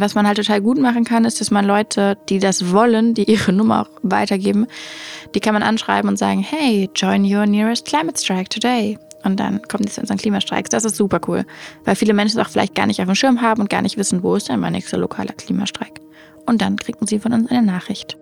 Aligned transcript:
Was 0.00 0.14
man 0.14 0.28
halt 0.28 0.36
total 0.36 0.60
gut 0.60 0.78
machen 0.78 1.02
kann, 1.02 1.24
ist, 1.24 1.40
dass 1.40 1.50
man 1.50 1.64
Leute, 1.64 2.16
die 2.28 2.38
das 2.38 2.70
wollen, 2.72 3.14
die 3.14 3.24
ihre 3.24 3.52
Nummer 3.52 3.82
auch 3.82 3.90
weitergeben, 4.02 4.66
die 5.34 5.40
kann 5.40 5.54
man 5.54 5.64
anschreiben 5.64 6.08
und 6.08 6.16
sagen, 6.16 6.40
hey, 6.40 6.88
join 6.94 7.24
your 7.24 7.46
nearest 7.46 7.84
climate 7.84 8.16
strike 8.16 8.48
today. 8.48 8.96
Und 9.24 9.40
dann 9.40 9.60
kommen 9.62 9.84
die 9.84 9.90
zu 9.90 10.00
unseren 10.00 10.18
Klimastreiks. 10.18 10.70
Das 10.70 10.84
ist 10.84 10.94
super 10.94 11.20
cool, 11.26 11.44
weil 11.84 11.96
viele 11.96 12.14
Menschen 12.14 12.38
es 12.38 12.46
auch 12.46 12.50
vielleicht 12.50 12.76
gar 12.76 12.86
nicht 12.86 13.00
auf 13.00 13.06
dem 13.06 13.16
Schirm 13.16 13.42
haben 13.42 13.62
und 13.62 13.70
gar 13.70 13.82
nicht 13.82 13.96
wissen, 13.96 14.22
wo 14.22 14.36
ist 14.36 14.48
denn 14.48 14.60
mein 14.60 14.72
nächster 14.72 14.98
lokaler 14.98 15.32
Klimastreik. 15.32 16.00
Und 16.46 16.62
dann 16.62 16.76
kriegen 16.76 17.04
sie 17.06 17.18
von 17.18 17.32
uns 17.32 17.50
eine 17.50 17.62
Nachricht. 17.62 18.16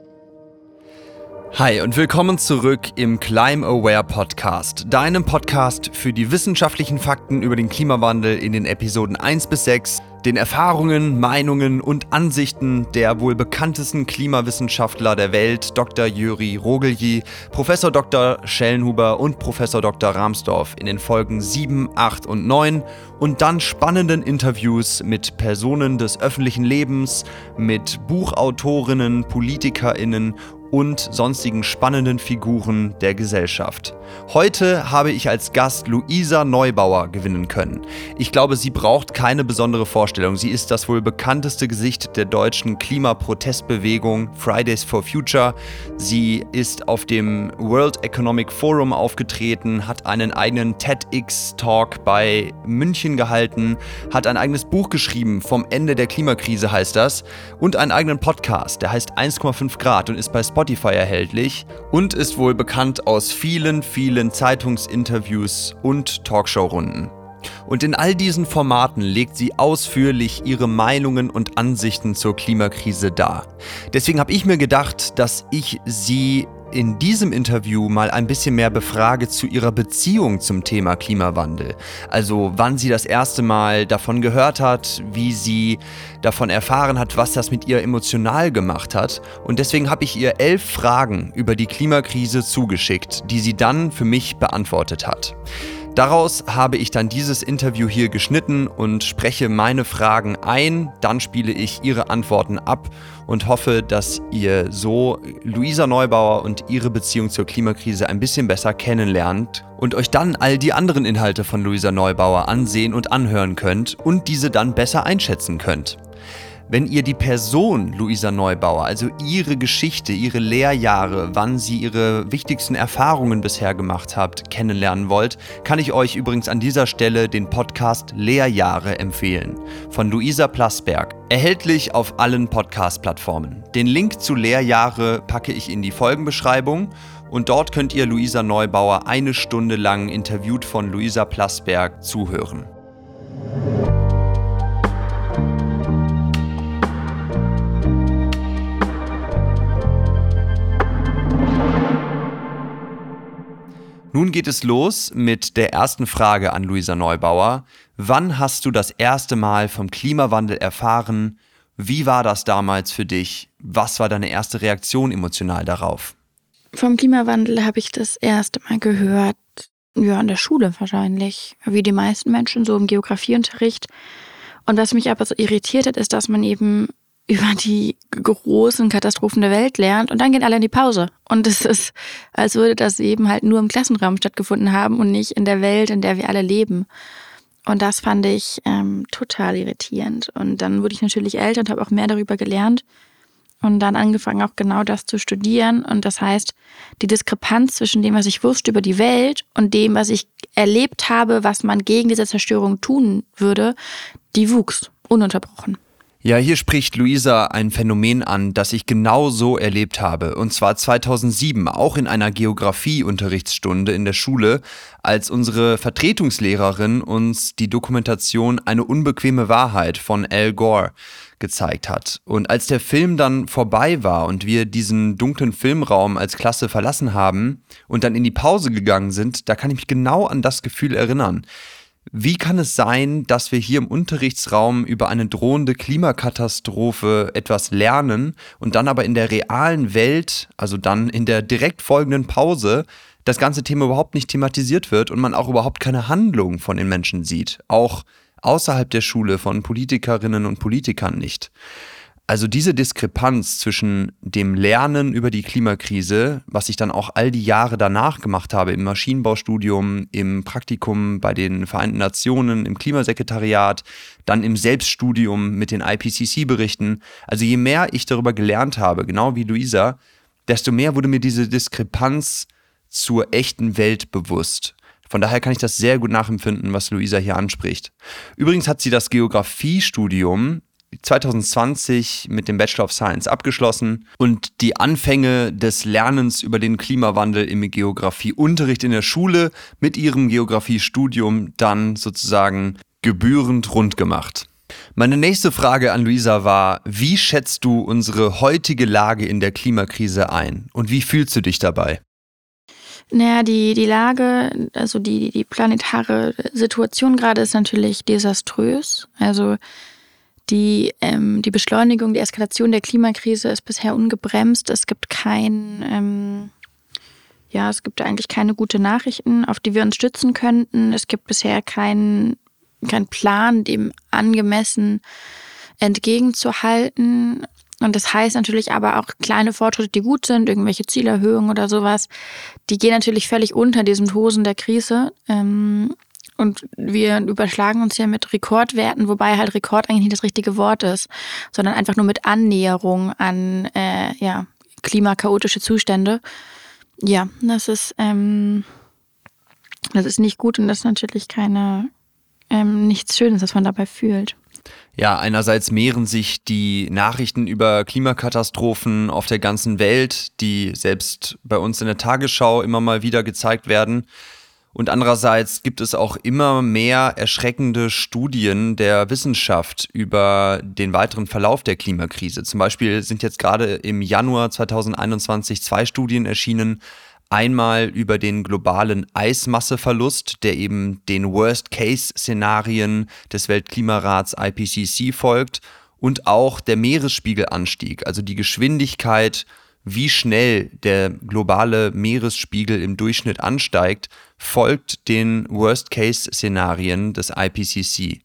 Hi 1.58 1.80
und 1.80 1.96
willkommen 1.96 2.38
zurück 2.38 2.88
im 2.96 3.20
Climb 3.20 3.64
Aware 3.64 4.04
Podcast, 4.04 4.86
deinem 4.90 5.24
Podcast 5.24 5.90
für 5.94 6.12
die 6.12 6.30
wissenschaftlichen 6.30 6.98
Fakten 6.98 7.40
über 7.40 7.56
den 7.56 7.68
Klimawandel 7.68 8.36
in 8.36 8.52
den 8.52 8.66
Episoden 8.66 9.16
1 9.16 9.46
bis 9.46 9.64
6, 9.64 10.02
den 10.26 10.36
Erfahrungen, 10.36 11.20
Meinungen 11.20 11.80
und 11.80 12.12
Ansichten 12.12 12.88
der 12.94 13.20
wohl 13.20 13.36
bekanntesten 13.36 14.06
Klimawissenschaftler 14.06 15.14
der 15.14 15.30
Welt, 15.30 15.78
Dr. 15.78 16.06
Juri 16.06 16.56
Rogelji, 16.56 17.22
Professor 17.52 17.92
Dr. 17.92 18.38
Schellenhuber 18.44 19.20
und 19.20 19.38
Professor 19.38 19.80
Dr. 19.80 20.10
Rahmsdorf 20.10 20.74
in 20.80 20.86
den 20.86 20.98
Folgen 20.98 21.40
7, 21.40 21.90
8 21.94 22.26
und 22.26 22.44
9 22.44 22.82
und 23.20 23.40
dann 23.40 23.60
spannenden 23.60 24.22
Interviews 24.22 25.00
mit 25.04 25.36
Personen 25.36 25.96
des 25.96 26.20
öffentlichen 26.20 26.64
Lebens, 26.64 27.24
mit 27.56 28.00
Buchautorinnen, 28.08 29.24
Politikerinnen 29.24 30.34
und 30.70 31.08
sonstigen 31.10 31.62
spannenden 31.62 32.18
Figuren 32.18 32.94
der 33.00 33.14
Gesellschaft. 33.14 33.94
Heute 34.32 34.90
habe 34.90 35.12
ich 35.12 35.28
als 35.28 35.52
Gast 35.52 35.88
Luisa 35.88 36.44
Neubauer 36.44 37.08
gewinnen 37.08 37.48
können. 37.48 37.82
Ich 38.18 38.32
glaube, 38.32 38.56
sie 38.56 38.70
braucht 38.70 39.14
keine 39.14 39.44
besondere 39.44 39.86
Vorstellung. 39.86 40.36
Sie 40.36 40.50
ist 40.50 40.70
das 40.70 40.88
wohl 40.88 41.02
bekannteste 41.02 41.68
Gesicht 41.68 42.16
der 42.16 42.24
deutschen 42.24 42.78
Klimaprotestbewegung 42.78 44.32
Fridays 44.34 44.84
for 44.84 45.02
Future. 45.02 45.54
Sie 45.96 46.44
ist 46.52 46.88
auf 46.88 47.04
dem 47.04 47.52
World 47.58 48.04
Economic 48.04 48.52
Forum 48.52 48.92
aufgetreten, 48.92 49.86
hat 49.86 50.06
einen 50.06 50.32
eigenen 50.32 50.78
TEDx-Talk 50.78 52.04
bei 52.04 52.52
München 52.64 53.16
gehalten, 53.16 53.76
hat 54.12 54.26
ein 54.26 54.36
eigenes 54.36 54.64
Buch 54.64 54.90
geschrieben, 54.90 55.40
vom 55.40 55.66
Ende 55.70 55.94
der 55.94 56.06
Klimakrise 56.06 56.70
heißt 56.70 56.96
das, 56.96 57.24
und 57.60 57.76
einen 57.76 57.92
eigenen 57.92 58.18
Podcast, 58.18 58.82
der 58.82 58.92
heißt 58.92 59.18
1,5 59.18 59.78
Grad 59.78 60.10
und 60.10 60.18
ist 60.18 60.32
bei 60.32 60.42
Spotify 60.56 60.94
erhältlich 60.94 61.66
und 61.92 62.14
ist 62.14 62.38
wohl 62.38 62.54
bekannt 62.54 63.06
aus 63.06 63.30
vielen, 63.30 63.82
vielen 63.82 64.30
Zeitungsinterviews 64.30 65.76
und 65.82 66.24
Talkshow-Runden. 66.24 67.10
Und 67.66 67.82
in 67.82 67.94
all 67.94 68.14
diesen 68.14 68.46
Formaten 68.46 69.02
legt 69.02 69.36
sie 69.36 69.58
ausführlich 69.58 70.46
ihre 70.46 70.66
Meinungen 70.66 71.28
und 71.28 71.58
Ansichten 71.58 72.14
zur 72.14 72.34
Klimakrise 72.36 73.12
dar. 73.12 73.46
Deswegen 73.92 74.18
habe 74.18 74.32
ich 74.32 74.46
mir 74.46 74.56
gedacht, 74.56 75.18
dass 75.18 75.44
ich 75.50 75.78
sie 75.84 76.48
in 76.76 76.98
diesem 76.98 77.32
Interview 77.32 77.88
mal 77.88 78.10
ein 78.10 78.26
bisschen 78.26 78.54
mehr 78.54 78.68
befrage 78.68 79.28
zu 79.28 79.46
ihrer 79.46 79.72
Beziehung 79.72 80.40
zum 80.40 80.62
Thema 80.62 80.94
Klimawandel. 80.94 81.74
Also 82.10 82.52
wann 82.56 82.76
sie 82.76 82.90
das 82.90 83.06
erste 83.06 83.40
Mal 83.40 83.86
davon 83.86 84.20
gehört 84.20 84.60
hat, 84.60 85.02
wie 85.10 85.32
sie 85.32 85.78
davon 86.20 86.50
erfahren 86.50 86.98
hat, 86.98 87.16
was 87.16 87.32
das 87.32 87.50
mit 87.50 87.66
ihr 87.66 87.82
emotional 87.82 88.52
gemacht 88.52 88.94
hat. 88.94 89.22
Und 89.44 89.58
deswegen 89.58 89.88
habe 89.88 90.04
ich 90.04 90.16
ihr 90.16 90.34
elf 90.38 90.62
Fragen 90.62 91.32
über 91.34 91.56
die 91.56 91.66
Klimakrise 91.66 92.44
zugeschickt, 92.44 93.30
die 93.30 93.40
sie 93.40 93.54
dann 93.54 93.90
für 93.90 94.04
mich 94.04 94.36
beantwortet 94.36 95.06
hat. 95.06 95.34
Daraus 95.96 96.44
habe 96.46 96.76
ich 96.76 96.90
dann 96.90 97.08
dieses 97.08 97.42
Interview 97.42 97.88
hier 97.88 98.10
geschnitten 98.10 98.66
und 98.66 99.02
spreche 99.02 99.48
meine 99.48 99.82
Fragen 99.82 100.36
ein, 100.36 100.92
dann 101.00 101.20
spiele 101.20 101.52
ich 101.52 101.80
ihre 101.84 102.10
Antworten 102.10 102.58
ab 102.58 102.90
und 103.26 103.48
hoffe, 103.48 103.82
dass 103.82 104.20
ihr 104.30 104.70
so 104.70 105.18
Luisa 105.42 105.86
Neubauer 105.86 106.44
und 106.44 106.64
ihre 106.68 106.90
Beziehung 106.90 107.30
zur 107.30 107.46
Klimakrise 107.46 108.10
ein 108.10 108.20
bisschen 108.20 108.46
besser 108.46 108.74
kennenlernt 108.74 109.64
und 109.78 109.94
euch 109.94 110.10
dann 110.10 110.36
all 110.36 110.58
die 110.58 110.74
anderen 110.74 111.06
Inhalte 111.06 111.44
von 111.44 111.64
Luisa 111.64 111.90
Neubauer 111.90 112.46
ansehen 112.50 112.92
und 112.92 113.10
anhören 113.10 113.56
könnt 113.56 113.94
und 113.98 114.28
diese 114.28 114.50
dann 114.50 114.74
besser 114.74 115.06
einschätzen 115.06 115.56
könnt. 115.56 115.96
Wenn 116.68 116.88
ihr 116.88 117.04
die 117.04 117.14
Person 117.14 117.92
Luisa 117.92 118.32
Neubauer, 118.32 118.86
also 118.86 119.08
ihre 119.24 119.56
Geschichte, 119.56 120.12
ihre 120.12 120.40
Lehrjahre, 120.40 121.30
wann 121.32 121.60
sie 121.60 121.76
ihre 121.76 122.32
wichtigsten 122.32 122.74
Erfahrungen 122.74 123.40
bisher 123.40 123.72
gemacht 123.72 124.16
habt, 124.16 124.50
kennenlernen 124.50 125.08
wollt, 125.08 125.38
kann 125.62 125.78
ich 125.78 125.92
euch 125.92 126.16
übrigens 126.16 126.48
an 126.48 126.58
dieser 126.58 126.88
Stelle 126.88 127.28
den 127.28 127.48
Podcast 127.48 128.14
Lehrjahre 128.16 128.98
empfehlen 128.98 129.60
von 129.90 130.10
Luisa 130.10 130.48
Plasberg. 130.48 131.14
Erhältlich 131.28 131.94
auf 131.94 132.18
allen 132.18 132.48
Podcast-Plattformen. 132.48 133.62
Den 133.76 133.86
Link 133.86 134.20
zu 134.20 134.34
Lehrjahre 134.34 135.22
packe 135.24 135.52
ich 135.52 135.70
in 135.70 135.82
die 135.82 135.92
Folgenbeschreibung 135.92 136.90
und 137.30 137.48
dort 137.48 137.70
könnt 137.70 137.94
ihr 137.94 138.06
Luisa 138.06 138.42
Neubauer 138.42 139.06
eine 139.06 139.34
Stunde 139.34 139.76
lang 139.76 140.08
interviewt 140.08 140.64
von 140.64 140.90
Luisa 140.90 141.26
Plasberg 141.26 142.02
zuhören. 142.02 142.66
Nun 154.16 154.32
geht 154.32 154.46
es 154.46 154.62
los 154.62 155.12
mit 155.14 155.58
der 155.58 155.74
ersten 155.74 156.06
Frage 156.06 156.54
an 156.54 156.64
Luisa 156.64 156.96
Neubauer. 156.96 157.66
Wann 157.98 158.38
hast 158.38 158.64
du 158.64 158.70
das 158.70 158.90
erste 158.90 159.36
Mal 159.36 159.68
vom 159.68 159.90
Klimawandel 159.90 160.56
erfahren? 160.56 161.38
Wie 161.76 162.06
war 162.06 162.22
das 162.22 162.44
damals 162.44 162.92
für 162.92 163.04
dich? 163.04 163.50
Was 163.58 164.00
war 164.00 164.08
deine 164.08 164.30
erste 164.30 164.62
Reaktion 164.62 165.12
emotional 165.12 165.66
darauf? 165.66 166.16
Vom 166.72 166.96
Klimawandel 166.96 167.62
habe 167.62 167.78
ich 167.78 167.92
das 167.92 168.16
erste 168.16 168.58
Mal 168.66 168.78
gehört, 168.78 169.36
ja, 169.94 170.18
in 170.18 170.28
der 170.28 170.36
Schule 170.36 170.72
wahrscheinlich, 170.78 171.58
wie 171.66 171.82
die 171.82 171.92
meisten 171.92 172.30
Menschen, 172.30 172.64
so 172.64 172.74
im 172.74 172.86
Geografieunterricht. 172.86 173.86
Und 174.64 174.78
was 174.78 174.94
mich 174.94 175.10
aber 175.10 175.26
so 175.26 175.34
irritiert 175.36 175.86
hat, 175.86 175.98
ist, 175.98 176.14
dass 176.14 176.28
man 176.28 176.42
eben 176.42 176.88
über 177.28 177.54
die 177.58 177.96
großen 178.10 178.88
Katastrophen 178.88 179.42
der 179.42 179.50
Welt 179.50 179.78
lernt 179.78 180.10
und 180.10 180.20
dann 180.20 180.32
gehen 180.32 180.44
alle 180.44 180.56
in 180.56 180.62
die 180.62 180.68
Pause. 180.68 181.08
Und 181.28 181.46
es 181.46 181.64
ist, 181.64 181.92
als 182.32 182.54
würde 182.54 182.76
das 182.76 183.00
eben 183.00 183.28
halt 183.28 183.42
nur 183.42 183.58
im 183.58 183.68
Klassenraum 183.68 184.16
stattgefunden 184.16 184.72
haben 184.72 185.00
und 185.00 185.10
nicht 185.10 185.32
in 185.32 185.44
der 185.44 185.60
Welt, 185.60 185.90
in 185.90 186.00
der 186.00 186.16
wir 186.16 186.28
alle 186.28 186.42
leben. 186.42 186.86
Und 187.64 187.82
das 187.82 187.98
fand 187.98 188.24
ich 188.26 188.62
ähm, 188.64 189.06
total 189.10 189.56
irritierend. 189.56 190.30
Und 190.34 190.62
dann 190.62 190.82
wurde 190.82 190.94
ich 190.94 191.02
natürlich 191.02 191.36
älter 191.38 191.60
und 191.60 191.70
habe 191.70 191.82
auch 191.82 191.90
mehr 191.90 192.06
darüber 192.06 192.36
gelernt 192.36 192.84
und 193.60 193.80
dann 193.80 193.96
angefangen, 193.96 194.42
auch 194.42 194.54
genau 194.54 194.84
das 194.84 195.06
zu 195.06 195.18
studieren. 195.18 195.84
Und 195.84 196.04
das 196.04 196.20
heißt, 196.20 196.54
die 197.02 197.08
Diskrepanz 197.08 197.74
zwischen 197.74 198.02
dem, 198.02 198.14
was 198.14 198.26
ich 198.26 198.44
wusste 198.44 198.70
über 198.70 198.82
die 198.82 198.98
Welt 198.98 199.44
und 199.54 199.74
dem, 199.74 199.94
was 199.94 200.10
ich 200.10 200.28
erlebt 200.54 201.08
habe, 201.08 201.42
was 201.42 201.64
man 201.64 201.84
gegen 201.84 202.08
diese 202.08 202.26
Zerstörung 202.26 202.80
tun 202.80 203.24
würde, 203.36 203.74
die 204.36 204.50
wuchs 204.50 204.90
ununterbrochen. 205.08 205.76
Ja, 206.26 206.38
hier 206.38 206.56
spricht 206.56 206.96
Luisa 206.96 207.44
ein 207.44 207.70
Phänomen 207.70 208.24
an, 208.24 208.52
das 208.52 208.72
ich 208.72 208.86
genau 208.86 209.30
so 209.30 209.56
erlebt 209.58 210.00
habe. 210.00 210.34
Und 210.34 210.52
zwar 210.52 210.74
2007, 210.74 211.68
auch 211.68 211.96
in 211.96 212.08
einer 212.08 212.32
Geografieunterrichtsstunde 212.32 213.92
in 213.92 214.04
der 214.04 214.12
Schule, 214.12 214.60
als 215.04 215.30
unsere 215.30 215.78
Vertretungslehrerin 215.78 217.00
uns 217.00 217.54
die 217.54 217.70
Dokumentation 217.70 218.58
Eine 218.64 218.82
unbequeme 218.82 219.48
Wahrheit 219.48 219.98
von 219.98 220.26
Al 220.26 220.52
Gore 220.52 220.90
gezeigt 221.38 221.88
hat. 221.88 222.20
Und 222.24 222.50
als 222.50 222.66
der 222.66 222.80
Film 222.80 223.16
dann 223.16 223.46
vorbei 223.46 224.02
war 224.02 224.26
und 224.26 224.44
wir 224.44 224.64
diesen 224.64 225.16
dunklen 225.16 225.52
Filmraum 225.52 226.16
als 226.16 226.36
Klasse 226.36 226.68
verlassen 226.68 227.14
haben 227.14 227.62
und 227.86 228.02
dann 228.02 228.16
in 228.16 228.24
die 228.24 228.32
Pause 228.32 228.72
gegangen 228.72 229.12
sind, 229.12 229.48
da 229.48 229.54
kann 229.54 229.70
ich 229.70 229.76
mich 229.76 229.86
genau 229.86 230.26
an 230.26 230.42
das 230.42 230.62
Gefühl 230.62 230.96
erinnern. 230.96 231.46
Wie 232.12 232.36
kann 232.36 232.58
es 232.58 232.76
sein, 232.76 233.24
dass 233.24 233.50
wir 233.50 233.58
hier 233.58 233.78
im 233.78 233.88
Unterrichtsraum 233.88 234.84
über 234.84 235.08
eine 235.08 235.26
drohende 235.26 235.74
Klimakatastrophe 235.74 237.32
etwas 237.34 237.72
lernen 237.72 238.36
und 238.58 238.76
dann 238.76 238.86
aber 238.86 239.04
in 239.04 239.14
der 239.14 239.30
realen 239.30 239.92
Welt, 239.92 240.48
also 240.56 240.76
dann 240.76 241.08
in 241.08 241.26
der 241.26 241.42
direkt 241.42 241.82
folgenden 241.82 242.26
Pause, 242.26 242.84
das 243.24 243.38
ganze 243.38 243.64
Thema 243.64 243.86
überhaupt 243.86 244.14
nicht 244.14 244.30
thematisiert 244.30 244.92
wird 244.92 245.10
und 245.10 245.18
man 245.18 245.34
auch 245.34 245.48
überhaupt 245.48 245.80
keine 245.80 246.08
Handlung 246.08 246.60
von 246.60 246.76
den 246.76 246.88
Menschen 246.88 247.24
sieht, 247.24 247.58
auch 247.66 248.04
außerhalb 248.40 248.88
der 248.88 249.00
Schule 249.00 249.38
von 249.38 249.64
Politikerinnen 249.64 250.46
und 250.46 250.60
Politikern 250.60 251.18
nicht. 251.18 251.50
Also 252.28 252.48
diese 252.48 252.74
Diskrepanz 252.74 253.58
zwischen 253.58 254.10
dem 254.20 254.54
Lernen 254.54 255.12
über 255.12 255.30
die 255.30 255.44
Klimakrise, 255.44 256.42
was 256.48 256.68
ich 256.68 256.74
dann 256.74 256.90
auch 256.90 257.10
all 257.14 257.30
die 257.30 257.44
Jahre 257.44 257.78
danach 257.78 258.20
gemacht 258.20 258.52
habe, 258.52 258.72
im 258.72 258.82
Maschinenbaustudium, 258.82 260.08
im 260.10 260.42
Praktikum 260.42 261.20
bei 261.20 261.34
den 261.34 261.68
Vereinten 261.68 261.98
Nationen, 261.98 262.66
im 262.66 262.78
Klimasekretariat, 262.78 263.84
dann 264.24 264.42
im 264.42 264.56
Selbststudium 264.56 265.50
mit 265.50 265.70
den 265.70 265.82
IPCC-Berichten. 265.82 267.00
Also 267.28 267.44
je 267.44 267.56
mehr 267.56 267.88
ich 267.92 268.06
darüber 268.06 268.32
gelernt 268.32 268.76
habe, 268.76 269.06
genau 269.06 269.36
wie 269.36 269.44
Luisa, 269.44 270.00
desto 270.48 270.72
mehr 270.72 270.96
wurde 270.96 271.06
mir 271.06 271.20
diese 271.20 271.48
Diskrepanz 271.48 272.48
zur 272.88 273.32
echten 273.32 273.76
Welt 273.78 274.10
bewusst. 274.10 274.74
Von 275.08 275.20
daher 275.20 275.38
kann 275.38 275.52
ich 275.52 275.58
das 275.58 275.76
sehr 275.76 276.00
gut 276.00 276.10
nachempfinden, 276.10 276.72
was 276.72 276.90
Luisa 276.90 277.18
hier 277.18 277.36
anspricht. 277.36 277.92
Übrigens 278.36 278.66
hat 278.66 278.80
sie 278.80 278.90
das 278.90 279.10
Geografiestudium 279.10 280.62
2020 281.02 282.28
mit 282.30 282.48
dem 282.48 282.58
Bachelor 282.58 282.84
of 282.84 282.92
Science 282.92 283.28
abgeschlossen 283.28 284.06
und 284.18 284.60
die 284.60 284.76
Anfänge 284.76 285.52
des 285.52 285.84
Lernens 285.84 286.42
über 286.42 286.58
den 286.58 286.76
Klimawandel 286.76 287.44
im 287.44 287.70
Geografieunterricht 287.70 288.84
in 288.84 288.92
der 288.92 289.02
Schule 289.02 289.50
mit 289.80 289.96
ihrem 289.96 290.28
Geografiestudium 290.28 291.52
dann 291.56 291.96
sozusagen 291.96 292.78
gebührend 293.02 293.74
rund 293.74 293.96
gemacht. 293.96 294.46
Meine 294.94 295.16
nächste 295.16 295.52
Frage 295.52 295.92
an 295.92 296.04
Luisa 296.04 296.42
war, 296.42 296.80
wie 296.84 297.16
schätzt 297.16 297.64
du 297.64 297.80
unsere 297.80 298.40
heutige 298.40 298.84
Lage 298.84 299.26
in 299.26 299.40
der 299.40 299.52
Klimakrise 299.52 300.30
ein 300.32 300.68
und 300.72 300.90
wie 300.90 301.02
fühlst 301.02 301.36
du 301.36 301.40
dich 301.40 301.58
dabei? 301.58 302.00
Naja, 303.12 303.44
die, 303.44 303.74
die 303.74 303.86
Lage, 303.86 304.68
also 304.74 304.98
die, 304.98 305.30
die 305.30 305.44
planetare 305.44 306.34
Situation 306.52 307.16
gerade 307.16 307.42
ist 307.42 307.54
natürlich 307.54 308.04
desaströs. 308.04 309.06
Also 309.18 309.56
die, 310.50 310.94
ähm, 311.00 311.42
die 311.42 311.50
Beschleunigung, 311.50 312.14
die 312.14 312.20
Eskalation 312.20 312.72
der 312.72 312.80
Klimakrise 312.80 313.48
ist 313.48 313.62
bisher 313.62 313.94
ungebremst. 313.94 314.70
Es 314.70 314.86
gibt 314.86 315.10
kein, 315.10 315.84
ähm, 315.88 316.50
ja, 317.50 317.70
es 317.70 317.82
gibt 317.82 318.00
eigentlich 318.00 318.28
keine 318.28 318.54
gute 318.54 318.78
Nachrichten, 318.78 319.44
auf 319.44 319.60
die 319.60 319.74
wir 319.74 319.82
uns 319.82 319.96
stützen 319.96 320.34
könnten. 320.34 320.92
Es 320.92 321.06
gibt 321.08 321.26
bisher 321.26 321.62
keinen 321.62 322.36
kein 322.86 323.06
Plan, 323.06 323.64
dem 323.64 323.92
angemessen 324.10 325.00
entgegenzuhalten. 325.78 327.46
Und 327.80 327.94
das 327.94 328.14
heißt 328.14 328.36
natürlich 328.36 328.72
aber 328.72 328.98
auch 328.98 329.06
kleine 329.20 329.52
Fortschritte, 329.52 329.90
die 329.90 330.00
gut 330.00 330.24
sind, 330.24 330.48
irgendwelche 330.48 330.86
Zielerhöhungen 330.86 331.50
oder 331.50 331.68
sowas, 331.68 332.08
die 332.70 332.78
gehen 332.78 332.92
natürlich 332.92 333.28
völlig 333.28 333.54
unter 333.54 333.82
diesem 333.82 334.06
Tosen 334.06 334.44
der 334.44 334.54
Krise. 334.54 335.12
Ähm, 335.28 335.94
und 336.36 336.66
wir 336.76 337.18
überschlagen 337.20 337.82
uns 337.82 337.96
ja 337.98 338.06
mit 338.06 338.32
Rekordwerten, 338.32 339.08
wobei 339.08 339.36
halt 339.36 339.54
Rekord 339.54 339.88
eigentlich 339.88 340.04
nicht 340.04 340.12
das 340.12 340.22
richtige 340.22 340.56
Wort 340.56 340.82
ist, 340.82 341.08
sondern 341.52 341.74
einfach 341.74 341.96
nur 341.96 342.06
mit 342.06 342.24
Annäherung 342.24 343.12
an 343.12 343.66
äh, 343.74 344.14
ja, 344.18 344.46
klimakaotische 344.82 345.60
Zustände. 345.60 346.20
Ja, 347.02 347.28
das 347.42 347.68
ist, 347.68 347.94
ähm, 347.98 348.64
das 349.92 350.06
ist 350.06 350.20
nicht 350.20 350.38
gut 350.38 350.58
und 350.58 350.68
das 350.68 350.78
ist 350.78 350.84
natürlich 350.84 351.28
keine, 351.28 351.88
ähm, 352.50 352.86
nichts 352.86 353.16
Schönes, 353.16 353.42
was 353.42 353.54
man 353.54 353.64
dabei 353.64 353.86
fühlt. 353.86 354.36
Ja, 354.98 355.18
einerseits 355.18 355.70
mehren 355.70 356.06
sich 356.06 356.42
die 356.42 356.88
Nachrichten 356.90 357.46
über 357.46 357.84
Klimakatastrophen 357.84 359.10
auf 359.10 359.26
der 359.26 359.38
ganzen 359.38 359.78
Welt, 359.78 360.40
die 360.40 360.72
selbst 360.74 361.38
bei 361.44 361.58
uns 361.58 361.80
in 361.80 361.86
der 361.86 361.98
Tagesschau 361.98 362.62
immer 362.62 362.80
mal 362.80 363.02
wieder 363.02 363.22
gezeigt 363.22 363.68
werden. 363.68 364.06
Und 364.76 364.90
andererseits 364.90 365.62
gibt 365.62 365.80
es 365.80 365.94
auch 365.94 366.16
immer 366.16 366.60
mehr 366.60 367.14
erschreckende 367.16 367.88
Studien 367.88 368.76
der 368.76 369.08
Wissenschaft 369.08 369.88
über 369.94 370.60
den 370.62 370.92
weiteren 370.92 371.26
Verlauf 371.26 371.62
der 371.62 371.76
Klimakrise. 371.76 372.42
Zum 372.42 372.58
Beispiel 372.58 373.02
sind 373.02 373.22
jetzt 373.22 373.38
gerade 373.38 373.76
im 373.76 374.02
Januar 374.02 374.50
2021 374.50 375.62
zwei 375.62 375.86
Studien 375.86 376.26
erschienen, 376.26 376.82
Einmal 377.28 377.86
über 377.88 378.18
den 378.18 378.44
globalen 378.44 379.04
Eismasseverlust, 379.12 380.44
der 380.44 380.56
eben 380.56 381.02
den 381.08 381.32
Worst-Case-Szenarien 381.32 383.10
des 383.32 383.48
Weltklimarats 383.48 384.36
IPCC 384.38 385.12
folgt, 385.12 385.60
und 385.98 386.28
auch 386.28 386.60
der 386.60 386.76
Meeresspiegelanstieg, 386.76 388.06
also 388.06 388.22
die 388.22 388.36
Geschwindigkeit, 388.36 389.44
wie 389.86 390.08
schnell 390.08 390.68
der 390.82 391.10
globale 391.10 391.92
Meeresspiegel 391.92 392.82
im 392.82 392.96
Durchschnitt 392.96 393.40
ansteigt, 393.40 394.08
folgt 394.36 395.08
den 395.08 395.46
Worst-Case-Szenarien 395.48 397.12
des 397.12 397.30
IPCC. 397.34 398.20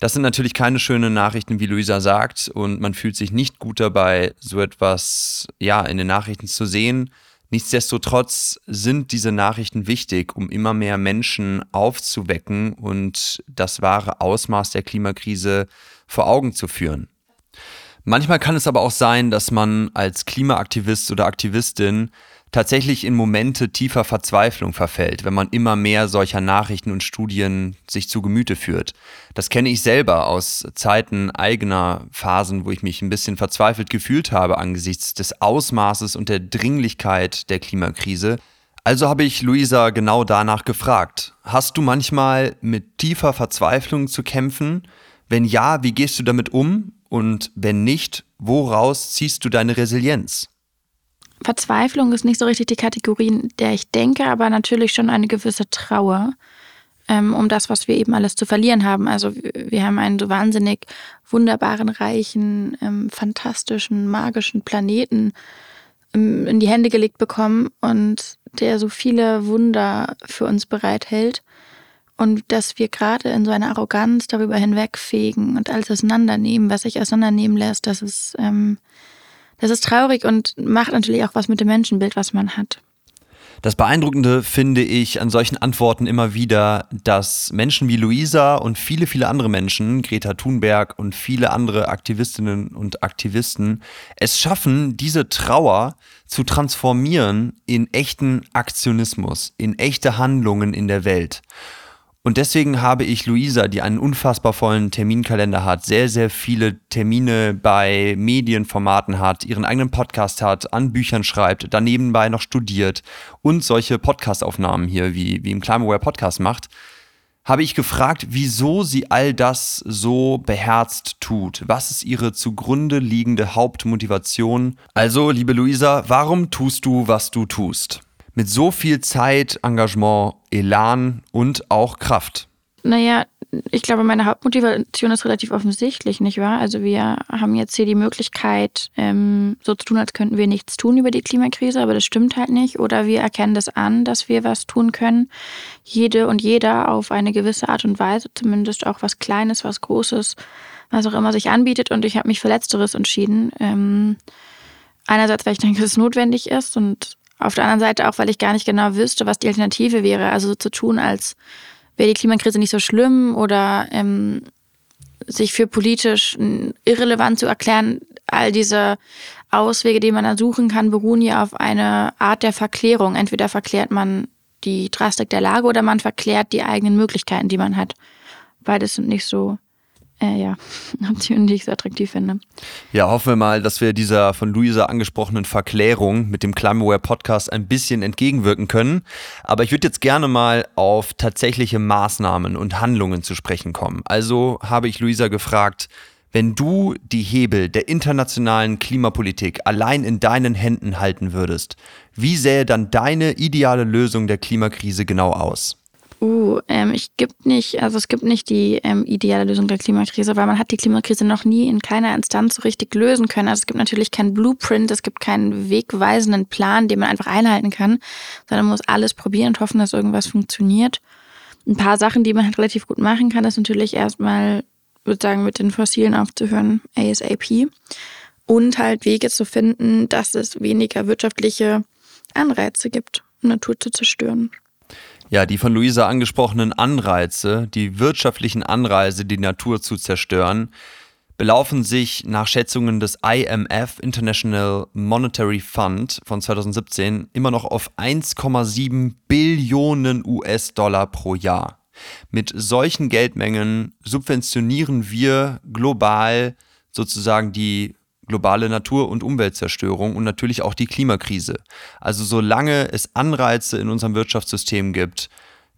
Das 0.00 0.14
sind 0.14 0.22
natürlich 0.22 0.54
keine 0.54 0.78
schönen 0.78 1.12
Nachrichten, 1.12 1.60
wie 1.60 1.66
Luisa 1.66 2.00
sagt, 2.00 2.48
und 2.48 2.80
man 2.80 2.94
fühlt 2.94 3.14
sich 3.14 3.30
nicht 3.30 3.58
gut 3.58 3.78
dabei, 3.78 4.34
so 4.40 4.58
etwas 4.60 5.46
ja 5.60 5.82
in 5.82 5.98
den 5.98 6.06
Nachrichten 6.06 6.46
zu 6.46 6.64
sehen. 6.64 7.10
Nichtsdestotrotz 7.50 8.58
sind 8.66 9.12
diese 9.12 9.32
Nachrichten 9.32 9.86
wichtig, 9.86 10.34
um 10.34 10.48
immer 10.48 10.72
mehr 10.72 10.96
Menschen 10.96 11.62
aufzuwecken 11.72 12.72
und 12.72 13.42
das 13.46 13.82
wahre 13.82 14.22
Ausmaß 14.22 14.70
der 14.70 14.82
Klimakrise 14.82 15.66
vor 16.06 16.26
Augen 16.26 16.52
zu 16.52 16.68
führen. 16.68 17.08
Manchmal 18.08 18.38
kann 18.38 18.54
es 18.54 18.68
aber 18.68 18.82
auch 18.82 18.92
sein, 18.92 19.32
dass 19.32 19.50
man 19.50 19.90
als 19.92 20.26
Klimaaktivist 20.26 21.10
oder 21.10 21.26
Aktivistin 21.26 22.10
tatsächlich 22.52 23.02
in 23.02 23.14
Momente 23.14 23.70
tiefer 23.70 24.04
Verzweiflung 24.04 24.72
verfällt, 24.72 25.24
wenn 25.24 25.34
man 25.34 25.48
immer 25.50 25.74
mehr 25.74 26.06
solcher 26.06 26.40
Nachrichten 26.40 26.92
und 26.92 27.02
Studien 27.02 27.76
sich 27.90 28.08
zu 28.08 28.22
Gemüte 28.22 28.54
führt. 28.54 28.92
Das 29.34 29.50
kenne 29.50 29.70
ich 29.70 29.82
selber 29.82 30.28
aus 30.28 30.64
Zeiten 30.76 31.32
eigener 31.32 32.06
Phasen, 32.12 32.64
wo 32.64 32.70
ich 32.70 32.84
mich 32.84 33.02
ein 33.02 33.10
bisschen 33.10 33.36
verzweifelt 33.36 33.90
gefühlt 33.90 34.30
habe 34.30 34.56
angesichts 34.56 35.12
des 35.12 35.42
Ausmaßes 35.42 36.14
und 36.14 36.28
der 36.28 36.38
Dringlichkeit 36.38 37.50
der 37.50 37.58
Klimakrise. 37.58 38.38
Also 38.84 39.08
habe 39.08 39.24
ich 39.24 39.42
Luisa 39.42 39.90
genau 39.90 40.22
danach 40.22 40.64
gefragt. 40.64 41.34
Hast 41.42 41.76
du 41.76 41.82
manchmal 41.82 42.54
mit 42.60 42.98
tiefer 42.98 43.32
Verzweiflung 43.32 44.06
zu 44.06 44.22
kämpfen? 44.22 44.86
Wenn 45.28 45.44
ja, 45.44 45.82
wie 45.82 45.90
gehst 45.90 46.20
du 46.20 46.22
damit 46.22 46.52
um? 46.52 46.92
Und 47.08 47.50
wenn 47.54 47.84
nicht, 47.84 48.24
woraus 48.38 49.12
ziehst 49.12 49.44
du 49.44 49.48
deine 49.48 49.76
Resilienz? 49.76 50.48
Verzweiflung 51.42 52.12
ist 52.12 52.24
nicht 52.24 52.38
so 52.38 52.46
richtig 52.46 52.66
die 52.66 52.76
Kategorie, 52.76 53.28
in 53.28 53.48
der 53.58 53.72
ich 53.72 53.90
denke, 53.90 54.24
aber 54.24 54.48
natürlich 54.50 54.92
schon 54.92 55.10
eine 55.10 55.26
gewisse 55.26 55.68
Trauer 55.70 56.32
ähm, 57.08 57.34
um 57.34 57.48
das, 57.48 57.68
was 57.68 57.88
wir 57.88 57.96
eben 57.96 58.14
alles 58.14 58.34
zu 58.34 58.46
verlieren 58.46 58.84
haben. 58.84 59.08
Also 59.08 59.32
wir 59.34 59.84
haben 59.84 59.98
einen 59.98 60.18
so 60.18 60.28
wahnsinnig 60.28 60.86
wunderbaren, 61.28 61.88
reichen, 61.88 62.76
ähm, 62.80 63.10
fantastischen, 63.10 64.08
magischen 64.08 64.62
Planeten 64.62 65.32
ähm, 66.14 66.46
in 66.46 66.60
die 66.60 66.68
Hände 66.68 66.90
gelegt 66.90 67.18
bekommen 67.18 67.68
und 67.80 68.36
der 68.60 68.78
so 68.78 68.88
viele 68.88 69.46
Wunder 69.46 70.16
für 70.24 70.46
uns 70.46 70.66
bereithält. 70.66 71.42
Und 72.16 72.44
dass 72.48 72.78
wir 72.78 72.88
gerade 72.88 73.28
in 73.28 73.44
so 73.44 73.50
einer 73.50 73.70
Arroganz 73.70 74.26
darüber 74.26 74.56
hinwegfegen 74.56 75.56
und 75.56 75.68
alles 75.68 75.90
auseinandernehmen, 75.90 76.70
was 76.70 76.82
sich 76.82 77.00
auseinandernehmen 77.00 77.56
lässt, 77.56 77.86
das 77.86 78.00
ist 78.00 78.34
ähm, 78.38 78.78
das 79.58 79.70
ist 79.70 79.84
traurig 79.84 80.24
und 80.24 80.54
macht 80.58 80.92
natürlich 80.92 81.24
auch 81.24 81.34
was 81.34 81.48
mit 81.48 81.60
dem 81.60 81.68
Menschenbild, 81.68 82.16
was 82.16 82.32
man 82.32 82.56
hat. 82.56 82.80
Das 83.62 83.74
Beeindruckende 83.74 84.42
finde 84.42 84.82
ich 84.82 85.22
an 85.22 85.30
solchen 85.30 85.56
Antworten 85.56 86.06
immer 86.06 86.34
wieder, 86.34 86.88
dass 86.92 87.52
Menschen 87.52 87.88
wie 87.88 87.96
Luisa 87.96 88.56
und 88.56 88.76
viele, 88.76 89.06
viele 89.06 89.28
andere 89.28 89.48
Menschen, 89.48 90.02
Greta 90.02 90.34
Thunberg 90.34 90.98
und 90.98 91.14
viele 91.14 91.50
andere 91.50 91.88
Aktivistinnen 91.88 92.68
und 92.68 93.02
Aktivisten, 93.02 93.82
es 94.16 94.38
schaffen, 94.38 94.98
diese 94.98 95.30
Trauer 95.30 95.96
zu 96.26 96.44
transformieren 96.44 97.54
in 97.64 97.92
echten 97.94 98.42
Aktionismus, 98.52 99.54
in 99.56 99.78
echte 99.78 100.18
Handlungen 100.18 100.74
in 100.74 100.86
der 100.86 101.06
Welt. 101.06 101.40
Und 102.26 102.38
deswegen 102.38 102.82
habe 102.82 103.04
ich 103.04 103.26
Luisa, 103.26 103.68
die 103.68 103.82
einen 103.82 104.00
unfassbar 104.00 104.52
vollen 104.52 104.90
Terminkalender 104.90 105.64
hat, 105.64 105.84
sehr, 105.86 106.08
sehr 106.08 106.28
viele 106.28 106.80
Termine 106.88 107.54
bei 107.54 108.16
Medienformaten 108.18 109.20
hat, 109.20 109.44
ihren 109.44 109.64
eigenen 109.64 109.92
Podcast 109.92 110.42
hat, 110.42 110.72
an 110.72 110.92
Büchern 110.92 111.22
schreibt, 111.22 111.72
dann 111.72 111.84
nebenbei 111.84 112.28
noch 112.28 112.40
studiert 112.40 113.04
und 113.42 113.62
solche 113.62 114.00
Podcastaufnahmen 114.00 114.88
hier 114.88 115.14
wie, 115.14 115.44
wie 115.44 115.52
im 115.52 115.60
Climaware 115.60 116.00
Podcast 116.00 116.40
macht, 116.40 116.66
habe 117.44 117.62
ich 117.62 117.76
gefragt, 117.76 118.26
wieso 118.30 118.82
sie 118.82 119.08
all 119.08 119.32
das 119.32 119.76
so 119.86 120.38
beherzt 120.38 121.20
tut. 121.20 121.62
Was 121.68 121.92
ist 121.92 122.02
ihre 122.02 122.32
zugrunde 122.32 122.98
liegende 122.98 123.54
Hauptmotivation? 123.54 124.74
Also, 124.94 125.30
liebe 125.30 125.52
Luisa, 125.52 126.02
warum 126.08 126.50
tust 126.50 126.86
du, 126.86 127.06
was 127.06 127.30
du 127.30 127.46
tust? 127.46 128.00
Mit 128.36 128.48
so 128.48 128.70
viel 128.70 129.00
Zeit, 129.00 129.58
Engagement, 129.64 130.34
Elan 130.52 131.24
und 131.32 131.70
auch 131.70 131.98
Kraft? 131.98 132.48
Naja, 132.84 133.24
ich 133.70 133.82
glaube, 133.82 134.04
meine 134.04 134.26
Hauptmotivation 134.26 135.10
ist 135.10 135.24
relativ 135.24 135.50
offensichtlich, 135.50 136.20
nicht 136.20 136.38
wahr? 136.38 136.60
Also 136.60 136.82
wir 136.82 137.16
haben 137.30 137.54
jetzt 137.54 137.74
hier 137.74 137.86
die 137.86 137.94
Möglichkeit, 137.94 138.90
ähm, 138.96 139.56
so 139.62 139.74
zu 139.74 139.86
tun, 139.86 139.96
als 139.96 140.12
könnten 140.12 140.36
wir 140.36 140.46
nichts 140.46 140.76
tun 140.76 140.98
über 140.98 141.10
die 141.10 141.22
Klimakrise, 141.22 141.80
aber 141.80 141.94
das 141.94 142.04
stimmt 142.04 142.36
halt 142.36 142.50
nicht. 142.50 142.78
Oder 142.78 143.06
wir 143.06 143.20
erkennen 143.20 143.54
das 143.54 143.68
an, 143.68 144.04
dass 144.04 144.28
wir 144.28 144.44
was 144.44 144.66
tun 144.66 144.92
können. 144.92 145.30
Jede 145.82 146.28
und 146.28 146.42
jeder 146.42 146.90
auf 146.90 147.10
eine 147.10 147.32
gewisse 147.32 147.68
Art 147.68 147.84
und 147.84 147.98
Weise, 147.98 148.28
zumindest 148.34 148.86
auch 148.86 149.02
was 149.02 149.18
Kleines, 149.18 149.64
was 149.64 149.80
Großes, 149.80 150.36
was 150.90 151.06
auch 151.06 151.14
immer 151.14 151.32
sich 151.32 151.48
anbietet. 151.48 151.90
Und 151.90 152.04
ich 152.04 152.16
habe 152.16 152.28
mich 152.28 152.40
für 152.40 152.48
Letzteres 152.48 152.94
entschieden. 152.94 153.50
Ähm, 153.58 154.16
einerseits, 155.06 155.46
weil 155.46 155.54
ich 155.54 155.58
denke, 155.58 155.80
dass 155.80 155.92
es 155.92 155.96
notwendig 155.96 156.50
ist 156.50 156.76
und 156.76 157.16
auf 157.38 157.54
der 157.54 157.64
anderen 157.64 157.80
Seite 157.80 158.08
auch, 158.08 158.18
weil 158.18 158.30
ich 158.30 158.38
gar 158.38 158.52
nicht 158.52 158.66
genau 158.66 158.94
wüsste, 158.94 159.26
was 159.26 159.38
die 159.38 159.48
Alternative 159.48 160.02
wäre. 160.02 160.30
Also 160.30 160.48
so 160.48 160.54
zu 160.54 160.70
tun, 160.70 160.98
als 160.98 161.36
wäre 161.96 162.08
die 162.08 162.14
Klimakrise 162.14 162.58
nicht 162.58 162.70
so 162.70 162.78
schlimm 162.78 163.36
oder 163.36 163.86
ähm, 163.90 164.42
sich 165.26 165.52
für 165.52 165.66
politisch 165.66 166.36
irrelevant 166.84 167.38
zu 167.38 167.46
erklären. 167.46 168.00
All 168.26 168.52
diese 168.52 168.96
Auswege, 169.50 170.00
die 170.00 170.12
man 170.12 170.24
da 170.24 170.36
suchen 170.36 170.68
kann, 170.68 170.90
beruhen 170.90 171.22
ja 171.22 171.42
auf 171.42 171.54
einer 171.54 172.14
Art 172.18 172.42
der 172.42 172.52
Verklärung. 172.52 173.14
Entweder 173.14 173.48
verklärt 173.48 173.90
man 173.90 174.28
die 174.64 174.90
Drastik 174.90 175.30
der 175.30 175.40
Lage 175.40 175.66
oder 175.66 175.82
man 175.82 176.00
verklärt 176.00 176.52
die 176.52 176.62
eigenen 176.62 176.96
Möglichkeiten, 176.96 177.48
die 177.48 177.58
man 177.58 177.76
hat. 177.76 177.94
Beides 178.60 178.94
sind 178.94 179.08
nicht 179.08 179.26
so 179.26 179.58
äh, 180.20 180.40
ja, 180.40 180.56
Optionen, 181.10 181.46
die 181.46 181.54
ich 181.54 181.64
so 181.64 181.72
attraktiv 181.72 182.10
finde. 182.10 182.38
Ja, 182.92 183.08
hoffen 183.08 183.32
wir 183.32 183.36
mal, 183.36 183.62
dass 183.62 183.80
wir 183.80 183.92
dieser 183.92 184.34
von 184.34 184.52
Luisa 184.52 184.86
angesprochenen 184.86 185.44
Verklärung 185.44 186.28
mit 186.28 186.42
dem 186.42 186.54
Climaware 186.54 186.98
Podcast 186.98 187.52
ein 187.52 187.66
bisschen 187.66 188.02
entgegenwirken 188.02 188.68
können. 188.68 189.02
Aber 189.44 189.64
ich 189.64 189.72
würde 189.72 189.86
jetzt 189.86 190.00
gerne 190.00 190.28
mal 190.28 190.66
auf 190.74 191.14
tatsächliche 191.14 191.78
Maßnahmen 191.78 192.56
und 192.56 192.80
Handlungen 192.80 193.22
zu 193.22 193.34
sprechen 193.34 193.72
kommen. 193.72 194.02
Also 194.06 194.58
habe 194.62 194.88
ich 194.88 195.00
Luisa 195.00 195.28
gefragt, 195.28 195.88
wenn 196.32 196.54
du 196.54 196.94
die 197.02 197.22
Hebel 197.22 197.68
der 197.68 197.88
internationalen 197.88 198.78
Klimapolitik 198.78 199.60
allein 199.64 200.04
in 200.04 200.20
deinen 200.20 200.54
Händen 200.54 201.00
halten 201.00 201.32
würdest, 201.32 201.76
wie 202.14 202.36
sähe 202.36 202.66
dann 202.66 202.90
deine 202.90 203.32
ideale 203.32 203.84
Lösung 203.84 204.26
der 204.26 204.38
Klimakrise 204.38 205.06
genau 205.06 205.32
aus? 205.32 205.76
Uh, 206.18 206.60
ähm, 206.68 206.92
ich 206.94 207.14
gibt 207.18 207.44
nicht, 207.44 207.82
also 207.82 207.98
es 207.98 208.08
gibt 208.08 208.22
nicht 208.22 208.48
die 208.48 208.80
ähm, 208.82 209.04
ideale 209.04 209.44
Lösung 209.44 209.68
der 209.68 209.76
Klimakrise, 209.76 210.34
weil 210.34 210.46
man 210.46 210.58
hat 210.58 210.70
die 210.70 210.78
Klimakrise 210.78 211.26
noch 211.26 211.44
nie 211.44 211.68
in 211.68 211.80
keiner 211.80 212.14
Instanz 212.14 212.54
so 212.54 212.62
richtig 212.62 212.94
lösen 212.94 213.28
können. 213.28 213.48
Also 213.48 213.60
es 213.60 213.66
gibt 213.66 213.78
natürlich 213.78 214.10
keinen 214.10 214.32
Blueprint, 214.32 214.90
es 214.90 215.02
gibt 215.02 215.20
keinen 215.20 215.68
wegweisenden 215.68 216.46
Plan, 216.46 216.88
den 216.88 217.00
man 217.00 217.10
einfach 217.10 217.26
einhalten 217.26 217.68
kann, 217.68 217.98
sondern 218.48 218.66
man 218.66 218.72
muss 218.72 218.88
alles 218.88 219.12
probieren 219.12 219.48
und 219.48 219.60
hoffen, 219.60 219.78
dass 219.78 219.92
irgendwas 219.92 220.26
funktioniert. 220.26 221.02
Ein 221.66 221.76
paar 221.76 221.98
Sachen, 221.98 222.24
die 222.24 222.32
man 222.32 222.44
halt 222.44 222.56
relativ 222.56 222.86
gut 222.86 222.98
machen 222.98 223.28
kann, 223.28 223.44
ist 223.44 223.58
natürlich 223.58 223.92
erstmal, 223.92 224.64
würde 225.04 225.18
sagen, 225.20 225.44
mit 225.44 225.58
den 225.58 225.70
Fossilen 225.70 226.14
aufzuhören, 226.14 226.80
ASAP. 226.94 227.68
Und 228.46 228.78
halt 228.78 229.04
Wege 229.04 229.28
zu 229.28 229.44
finden, 229.44 230.08
dass 230.08 230.34
es 230.34 230.60
weniger 230.60 231.08
wirtschaftliche 231.08 231.82
Anreize 232.32 232.88
gibt, 232.88 233.22
Natur 233.42 233.74
zu 233.78 233.90
zerstören. 233.90 234.50
Ja, 235.28 235.44
die 235.44 235.58
von 235.58 235.74
Luisa 235.74 236.06
angesprochenen 236.06 236.72
Anreize, 236.72 237.66
die 237.66 237.98
wirtschaftlichen 237.98 238.62
Anreize, 238.62 239.24
die 239.24 239.38
Natur 239.38 239.82
zu 239.82 239.96
zerstören, 239.96 240.70
belaufen 241.36 241.82
sich 241.82 242.24
nach 242.24 242.46
Schätzungen 242.46 243.00
des 243.00 243.18
IMF 243.26 243.98
International 244.00 244.86
Monetary 244.92 245.60
Fund 245.60 246.20
von 246.24 246.40
2017 246.40 247.28
immer 247.32 247.50
noch 247.50 247.64
auf 247.64 247.90
1,7 247.98 249.14
Billionen 249.26 250.22
US-Dollar 250.24 251.08
pro 251.08 251.34
Jahr. 251.34 251.80
Mit 252.30 252.52
solchen 252.54 253.08
Geldmengen 253.08 253.94
subventionieren 254.04 255.10
wir 255.10 255.60
global 255.72 256.56
sozusagen 256.92 257.52
die 257.52 257.96
globale 258.26 258.68
Natur- 258.68 259.08
und 259.08 259.22
Umweltzerstörung 259.22 260.16
und 260.16 260.24
natürlich 260.24 260.62
auch 260.62 260.74
die 260.74 260.86
Klimakrise. 260.86 261.56
Also 262.00 262.24
solange 262.24 262.92
es 262.92 263.14
Anreize 263.14 263.78
in 263.78 263.88
unserem 263.88 264.14
Wirtschaftssystem 264.14 264.92
gibt, 264.92 265.28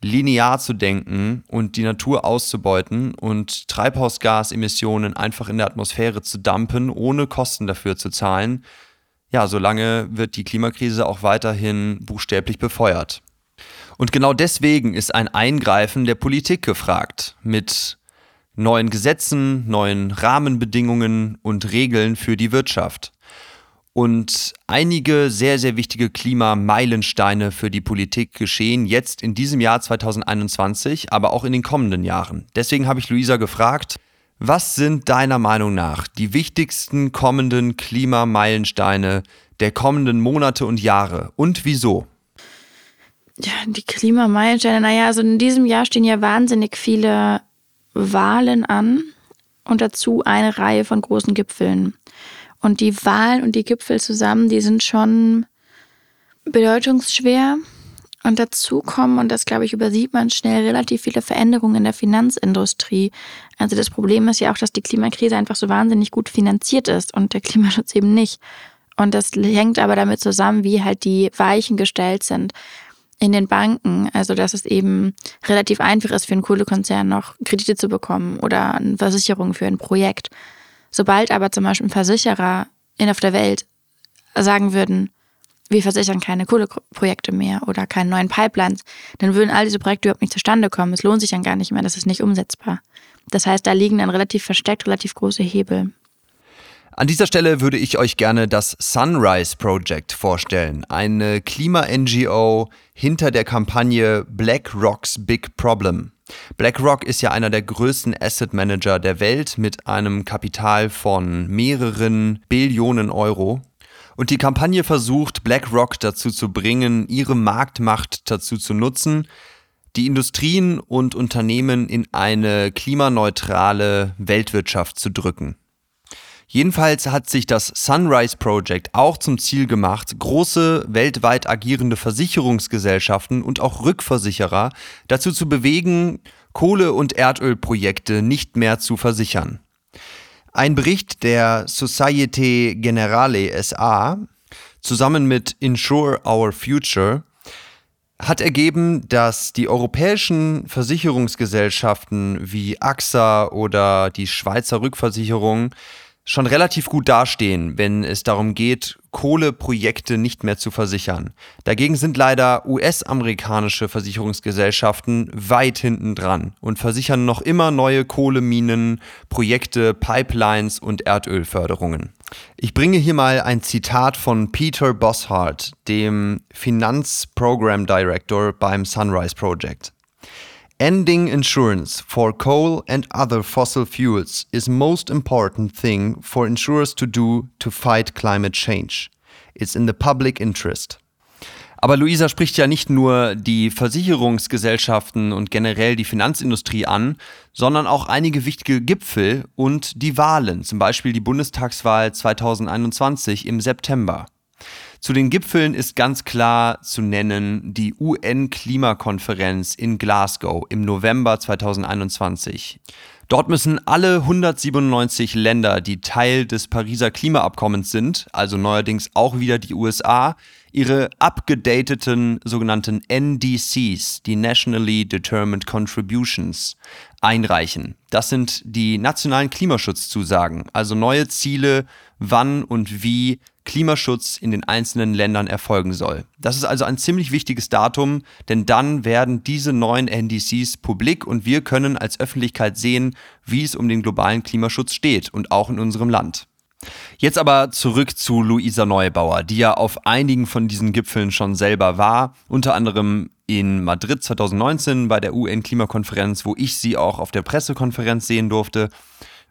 linear 0.03 0.59
zu 0.59 0.75
denken 0.75 1.45
und 1.49 1.77
die 1.77 1.83
Natur 1.83 2.25
auszubeuten 2.25 3.15
und 3.15 3.69
Treibhausgasemissionen 3.69 5.17
einfach 5.17 5.49
in 5.49 5.59
der 5.59 5.67
Atmosphäre 5.67 6.23
zu 6.23 6.39
dumpen, 6.39 6.91
ohne 6.91 7.27
Kosten 7.27 7.67
dafür 7.67 7.97
zu 7.97 8.11
zahlen, 8.11 8.65
ja, 9.31 9.47
solange 9.47 10.09
wird 10.11 10.37
die 10.37 10.45
Klimakrise 10.45 11.07
auch 11.07 11.23
weiterhin 11.23 11.99
buchstäblich 12.01 12.59
befeuert. 12.59 13.23
Und 13.99 14.13
genau 14.13 14.33
deswegen 14.33 14.95
ist 14.95 15.15
ein 15.15 15.29
Eingreifen 15.29 16.05
der 16.05 16.15
Politik 16.15 16.63
gefragt, 16.63 17.37
mit 17.43 17.99
neuen 18.59 18.91
Gesetzen, 18.91 19.69
neuen 19.69 20.11
Rahmenbedingungen 20.11 21.39
und 21.43 21.73
Regeln 21.73 22.17
für 22.17 22.37
die 22.37 22.53
Wirtschaft. 22.53 23.13
Und 23.93 24.53
einige 24.67 25.31
sehr, 25.31 25.59
sehr 25.59 25.77
wichtige 25.77 26.09
Klimameilensteine 26.11 27.51
für 27.51 27.71
die 27.71 27.81
Politik 27.81 28.33
geschehen 28.33 28.87
jetzt 28.87 29.23
in 29.23 29.35
diesem 29.35 29.61
Jahr 29.61 29.81
2021, 29.81 31.13
aber 31.13 31.33
auch 31.33 31.45
in 31.45 31.53
den 31.53 31.63
kommenden 31.63 32.05
Jahren. 32.05 32.47
Deswegen 32.55 32.87
habe 32.87 33.01
ich 33.01 33.09
Luisa 33.09 33.39
gefragt, 33.39 33.97
was 34.39 34.77
sind 34.77 35.09
deiner 35.09 35.41
Meinung 35.41 35.75
nach 35.75 36.07
die 36.07 36.33
wichtigsten 36.33 37.11
kommenden 37.11 37.77
Klimameilensteine 37.77 39.25
der 39.59 39.73
kommenden 39.73 40.21
Monate 40.21 40.65
und 40.65 40.81
Jahre 40.81 41.33
und 41.35 41.65
wieso? 41.65 42.07
Ja, 43.41 43.53
die 43.67 43.83
Klimameilensteine, 43.83 44.81
naja, 44.81 45.07
also 45.07 45.23
in 45.23 45.39
diesem 45.39 45.67
Jahr 45.67 45.87
stehen 45.87 46.05
ja 46.05 46.21
wahnsinnig 46.21 46.77
viele 46.77 47.41
Wahlen 47.99 48.65
an 48.65 49.03
und 49.65 49.81
dazu 49.81 50.23
eine 50.25 50.57
Reihe 50.57 50.85
von 50.85 51.01
großen 51.01 51.35
Gipfeln. 51.35 51.95
Und 52.61 52.81
die 52.81 52.97
Wahlen 53.05 53.43
und 53.43 53.53
die 53.55 53.65
Gipfel 53.65 54.01
zusammen, 54.01 54.49
die 54.49 54.61
sind 54.61 54.83
schon 54.83 55.47
bedeutungsschwer. 56.45 57.57
Und 58.25 58.39
dazu 58.39 58.83
kommen, 58.83 59.19
und 59.19 59.29
das 59.31 59.45
glaube 59.45 59.65
ich, 59.65 59.73
übersieht 59.73 60.13
man 60.13 60.29
schnell, 60.31 60.67
relativ 60.67 61.03
viele 61.03 61.23
Veränderungen 61.23 61.77
in 61.77 61.85
der 61.85 61.93
Finanzindustrie. 61.93 63.13
Also 63.59 63.77
das 63.77 63.91
Problem 63.91 64.29
ist 64.29 64.41
ja 64.41 64.53
auch, 64.53 64.59
dass 64.59 64.73
die 64.73 64.83
Klimakrise 64.83 65.37
einfach 65.37 65.57
so 65.57 65.69
wahnsinnig 65.69 66.11
gut 66.11 66.29
finanziert 66.29 66.89
ist 66.89 67.15
und 67.15 67.33
der 67.33 67.41
Klimaschutz 67.41 67.95
eben 67.95 68.15
nicht. 68.15 68.41
Und 68.97 69.15
das 69.15 69.31
hängt 69.35 69.79
aber 69.79 69.95
damit 69.95 70.21
zusammen, 70.21 70.65
wie 70.65 70.83
halt 70.83 71.05
die 71.05 71.31
Weichen 71.37 71.77
gestellt 71.77 72.25
sind 72.25 72.53
in 73.19 73.33
den 73.33 73.49
Banken, 73.49 74.09
also 74.13 74.35
dass 74.35 74.55
es 74.55 74.65
eben 74.65 75.15
relativ 75.47 75.81
einfach 75.81 76.11
ist 76.11 76.27
für 76.27 76.33
einen 76.33 76.43
Kohlekonzern 76.43 77.09
noch 77.09 77.35
Kredite 77.45 77.75
zu 77.77 77.89
bekommen 77.89 78.39
oder 78.39 78.75
eine 78.75 78.97
Versicherung 78.97 79.55
für 79.55 79.67
ein 79.67 79.79
Projekt. 79.79 80.31
Sobald 80.91 81.31
aber 81.31 81.51
zum 81.51 81.65
Beispiel 81.65 81.89
Versicherer 81.89 82.67
in 82.97 83.11
auf 83.11 83.21
der 83.21 83.33
Welt 83.33 83.67
sagen 84.37 84.73
würden, 84.73 85.11
wir 85.69 85.83
versichern 85.83 86.21
keine 86.21 86.47
Kohleprojekte 86.47 87.33
mehr 87.33 87.63
oder 87.67 87.87
keine 87.87 88.11
neuen 88.11 88.29
Pipelines, 88.29 88.81
dann 89.19 89.35
würden 89.35 89.51
all 89.51 89.65
diese 89.65 89.79
Projekte 89.79 90.09
überhaupt 90.09 90.23
nicht 90.23 90.33
zustande 90.33 90.71
kommen. 90.71 90.95
Es 90.95 91.03
lohnt 91.03 91.21
sich 91.21 91.31
dann 91.31 91.43
gar 91.43 91.57
nicht 91.57 91.73
mehr, 91.73 91.83
das 91.83 91.97
ist 91.97 92.07
nicht 92.07 92.23
umsetzbar. 92.23 92.81
Das 93.31 93.47
heißt, 93.47 93.67
da 93.67 93.73
liegen 93.73 93.99
dann 93.99 94.11
relativ 94.11 94.45
versteckt 94.45 94.87
relativ 94.87 95.15
große 95.15 95.43
Hebel. 95.43 95.93
An 96.93 97.07
dieser 97.07 97.27
Stelle 97.27 97.61
würde 97.61 97.77
ich 97.77 97.99
euch 97.99 98.17
gerne 98.17 98.49
das 98.49 98.77
Sunrise 98.81 99.57
Project 99.57 100.13
vorstellen, 100.13 100.85
eine 100.89 101.41
Klima-NGO 101.41 102.71
hinter 102.93 103.31
der 103.31 103.45
Kampagne 103.45 104.25
BlackRock's 104.29 105.25
Big 105.25 105.57
Problem. 105.57 106.13
BlackRock 106.57 107.05
ist 107.05 107.23
ja 107.23 107.31
einer 107.31 107.51
der 107.51 107.63
größten 107.63 108.15
Asset 108.21 108.53
Manager 108.53 108.99
der 108.99 109.21
Welt 109.21 109.59
mit 109.59 109.87
einem 109.87 110.25
Kapital 110.25 110.91
von 110.91 111.47
mehreren 111.47 112.45
Billionen 112.49 113.11
Euro. 113.11 113.63
Und 114.17 114.31
die 114.31 114.39
Kampagne 114.39 114.83
versucht, 114.83 115.45
BlackRock 115.45 116.01
dazu 116.01 116.31
zu 116.31 116.53
bringen, 116.53 117.07
ihre 117.09 117.37
Marktmacht 117.37 118.31
dazu 118.31 118.57
zu 118.57 118.75
nutzen, 118.75 119.29
die 119.95 120.07
Industrien 120.07 120.81
und 120.81 121.15
Unternehmen 121.15 121.89
in 121.89 122.07
eine 122.13 122.73
klimaneutrale 122.73 124.15
Weltwirtschaft 124.19 124.99
zu 124.99 125.11
drücken. 125.11 125.57
Jedenfalls 126.51 127.07
hat 127.07 127.29
sich 127.29 127.45
das 127.45 127.71
Sunrise 127.75 128.39
Project 128.39 128.95
auch 128.95 129.19
zum 129.19 129.37
Ziel 129.37 129.67
gemacht, 129.67 130.19
große 130.19 130.87
weltweit 130.89 131.47
agierende 131.47 131.97
Versicherungsgesellschaften 131.97 133.43
und 133.43 133.61
auch 133.61 133.85
Rückversicherer 133.85 134.71
dazu 135.09 135.31
zu 135.31 135.47
bewegen, 135.47 136.21
Kohle- 136.55 136.95
und 136.95 137.13
Erdölprojekte 137.13 138.23
nicht 138.23 138.57
mehr 138.57 138.79
zu 138.79 138.97
versichern. 138.97 139.61
Ein 140.55 140.75
Bericht 140.75 141.23
der 141.23 141.65
Societe 141.69 142.75
Generale 142.77 143.63
SA 143.63 144.19
zusammen 144.81 145.27
mit 145.27 145.55
Insure 145.61 146.23
Our 146.25 146.53
Future 146.53 147.25
hat 148.19 148.41
ergeben, 148.41 149.07
dass 149.07 149.53
die 149.53 149.69
europäischen 149.69 150.67
Versicherungsgesellschaften 150.67 152.39
wie 152.41 152.81
AXA 152.81 153.49
oder 153.49 154.09
die 154.09 154.27
Schweizer 154.27 154.81
Rückversicherung 154.81 155.75
schon 156.29 156.47
relativ 156.47 156.91
gut 156.91 157.09
dastehen, 157.09 157.79
wenn 157.79 158.05
es 158.05 158.23
darum 158.23 158.55
geht, 158.55 158.99
Kohleprojekte 159.13 160.19
nicht 160.19 160.45
mehr 160.45 160.59
zu 160.59 160.71
versichern. 160.71 161.31
Dagegen 161.65 161.97
sind 161.97 162.19
leider 162.19 162.67
US-amerikanische 162.67 163.89
Versicherungsgesellschaften 163.89 165.31
weit 165.33 165.79
hinten 165.79 166.15
dran 166.15 166.53
und 166.61 166.79
versichern 166.79 167.25
noch 167.25 167.41
immer 167.41 167.71
neue 167.71 168.05
Kohleminen, 168.05 169.01
Projekte, 169.31 169.95
Pipelines 169.95 170.79
und 170.79 171.07
Erdölförderungen. 171.07 172.11
Ich 172.59 172.75
bringe 172.75 172.99
hier 172.99 173.15
mal 173.15 173.41
ein 173.41 173.63
Zitat 173.63 174.19
von 174.19 174.53
Peter 174.53 174.93
Bosshardt, 174.93 175.73
dem 175.89 176.43
Finanzprogram 176.53 177.87
Director 177.87 178.53
beim 178.53 178.85
Sunrise 178.85 179.35
Project. 179.35 179.95
Ending 180.81 181.27
insurance 181.27 182.01
for 182.01 182.33
coal 182.33 182.85
and 182.87 183.05
other 183.13 183.43
fossil 183.43 183.85
fuels 183.85 184.47
is 184.53 184.69
most 184.69 185.11
important 185.11 185.73
thing 185.75 186.23
for 186.23 186.47
insurers 186.47 186.95
to 186.95 187.05
do 187.05 187.49
to 187.59 187.69
fight 187.69 188.15
climate 188.15 188.53
change. 188.53 189.11
It's 189.57 189.75
in 189.75 189.89
the 189.89 189.93
public 189.93 190.39
interest. 190.39 191.01
Aber 191.79 191.97
Luisa 191.97 192.29
spricht 192.29 192.57
ja 192.59 192.69
nicht 192.69 192.91
nur 192.91 193.35
die 193.35 193.71
Versicherungsgesellschaften 193.73 195.33
und 195.33 195.51
generell 195.51 195.97
die 195.97 196.05
Finanzindustrie 196.05 196.87
an, 196.87 197.17
sondern 197.53 197.89
auch 197.89 198.07
einige 198.07 198.45
wichtige 198.45 198.81
Gipfel 198.81 199.47
und 199.57 200.01
die 200.01 200.17
Wahlen, 200.17 200.63
zum 200.63 200.79
Beispiel 200.79 201.13
die 201.13 201.19
Bundestagswahl 201.19 202.15
2021 202.15 203.47
im 203.47 203.61
September. 203.61 204.27
Zu 205.01 205.13
den 205.13 205.31
Gipfeln 205.31 205.75
ist 205.75 205.95
ganz 205.95 206.25
klar 206.25 206.83
zu 206.83 207.03
nennen 207.03 207.73
die 207.73 207.95
UN-Klimakonferenz 207.95 209.77
in 209.77 209.97
Glasgow 209.97 210.65
im 210.71 210.83
November 210.83 211.39
2021. 211.39 212.81
Dort 213.29 213.49
müssen 213.49 213.87
alle 213.87 214.17
197 214.23 215.35
Länder, 215.35 215.81
die 215.81 216.01
Teil 216.01 216.47
des 216.47 216.67
Pariser 216.67 217.11
Klimaabkommens 217.11 217.91
sind, 217.91 218.27
also 218.33 218.57
neuerdings 218.57 219.11
auch 219.15 219.39
wieder 219.39 219.59
die 219.59 219.75
USA, 219.75 220.35
ihre 220.73 221.11
abgedateten 221.19 222.41
sogenannten 222.45 223.03
NDCs, 223.07 224.23
die 224.23 224.35
Nationally 224.35 225.07
Determined 225.07 225.67
Contributions, 225.67 226.77
einreichen. 227.21 227.97
Das 228.11 228.31
sind 228.31 228.63
die 228.65 228.99
nationalen 228.99 229.51
Klimaschutzzusagen, 229.51 230.65
also 230.73 230.95
neue 230.95 231.29
Ziele, 231.29 231.85
wann 232.19 232.65
und 232.65 233.03
wie 233.03 233.41
Klimaschutz 233.69 234.39
in 234.39 234.51
den 234.51 234.65
einzelnen 234.65 234.88
Ländern 234.95 235.47
erfolgen 235.47 235.93
soll. 235.93 236.25
Das 236.39 236.57
ist 236.57 236.65
also 236.65 236.85
ein 236.85 236.99
ziemlich 236.99 237.31
wichtiges 237.31 237.69
Datum, 237.69 238.23
denn 238.49 238.67
dann 238.67 239.05
werden 239.05 239.45
diese 239.45 239.73
neuen 239.73 240.09
NDCs 240.09 240.77
publik 240.79 241.27
und 241.27 241.45
wir 241.45 241.63
können 241.63 241.97
als 241.97 242.21
Öffentlichkeit 242.21 242.77
sehen, 242.77 243.17
wie 243.45 243.65
es 243.65 243.75
um 243.75 243.89
den 243.89 244.03
globalen 244.03 244.43
Klimaschutz 244.43 244.93
steht 244.93 245.33
und 245.33 245.53
auch 245.53 245.71
in 245.71 245.79
unserem 245.79 246.11
Land. 246.11 246.47
Jetzt 247.19 247.39
aber 247.39 247.71
zurück 247.73 248.17
zu 248.17 248.43
Luisa 248.43 248.87
Neubauer, 248.87 249.43
die 249.43 249.57
ja 249.57 249.75
auf 249.75 250.07
einigen 250.07 250.47
von 250.47 250.69
diesen 250.69 250.93
Gipfeln 250.93 251.33
schon 251.33 251.57
selber 251.57 251.99
war, 251.99 252.35
unter 252.49 252.75
anderem 252.75 253.31
in 253.47 253.83
Madrid 253.83 254.23
2019 254.23 255.09
bei 255.09 255.19
der 255.19 255.35
UN-Klimakonferenz, 255.35 256.45
wo 256.45 256.55
ich 256.57 256.77
sie 256.77 256.97
auch 256.97 257.19
auf 257.19 257.33
der 257.33 257.43
Pressekonferenz 257.43 258.27
sehen 258.27 258.49
durfte. 258.49 258.91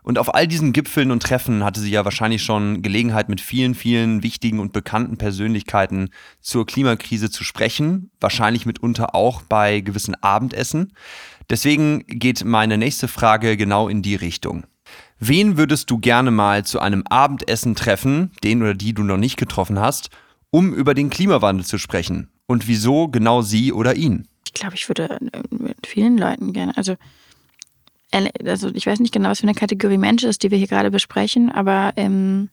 Und 0.07 0.19
auf 0.19 0.33
all 0.33 0.47
diesen 0.47 0.71
Gipfeln 0.71 1.11
und 1.11 1.21
Treffen 1.21 1.65
hatte 1.65 1.81
sie 1.81 1.91
ja 1.91 2.05
wahrscheinlich 2.05 2.41
schon 2.41 2.81
Gelegenheit, 2.81 3.27
mit 3.27 3.41
vielen, 3.41 3.75
vielen 3.75 4.23
wichtigen 4.23 4.61
und 4.61 4.71
bekannten 4.71 5.17
Persönlichkeiten 5.17 6.11
zur 6.39 6.65
Klimakrise 6.65 7.29
zu 7.29 7.43
sprechen, 7.43 8.09
wahrscheinlich 8.21 8.65
mitunter 8.65 9.15
auch 9.15 9.41
bei 9.41 9.81
gewissen 9.81 10.15
Abendessen. 10.23 10.93
Deswegen 11.49 12.05
geht 12.07 12.45
meine 12.45 12.77
nächste 12.77 13.09
Frage 13.09 13.57
genau 13.57 13.89
in 13.89 14.01
die 14.01 14.15
Richtung. 14.15 14.63
Wen 15.19 15.57
würdest 15.57 15.91
du 15.91 15.97
gerne 15.97 16.31
mal 16.31 16.63
zu 16.63 16.79
einem 16.79 17.03
Abendessen 17.09 17.75
treffen, 17.75 18.31
den 18.45 18.61
oder 18.61 18.75
die 18.75 18.93
du 18.93 19.03
noch 19.03 19.17
nicht 19.17 19.35
getroffen 19.35 19.77
hast, 19.77 20.09
um 20.51 20.73
über 20.73 20.93
den 20.93 21.09
Klimawandel 21.09 21.65
zu 21.65 21.77
sprechen? 21.77 22.29
Und 22.45 22.69
wieso 22.69 23.09
genau 23.09 23.41
sie 23.41 23.73
oder 23.73 23.97
ihn? 23.97 24.29
Ich 24.45 24.53
glaube, 24.53 24.75
ich 24.75 24.87
würde 24.87 25.17
mit 25.49 25.85
vielen 25.85 26.17
Leuten 26.17 26.53
gerne, 26.53 26.77
also, 26.77 26.95
also 28.11 28.69
ich 28.73 28.87
weiß 28.87 28.99
nicht 28.99 29.13
genau, 29.13 29.29
was 29.29 29.39
für 29.39 29.47
eine 29.47 29.53
Kategorie 29.53 29.97
Mensch 29.97 30.23
ist, 30.23 30.43
die 30.43 30.51
wir 30.51 30.57
hier 30.57 30.67
gerade 30.67 30.91
besprechen, 30.91 31.51
aber 31.51 31.93
ähm, 31.97 32.49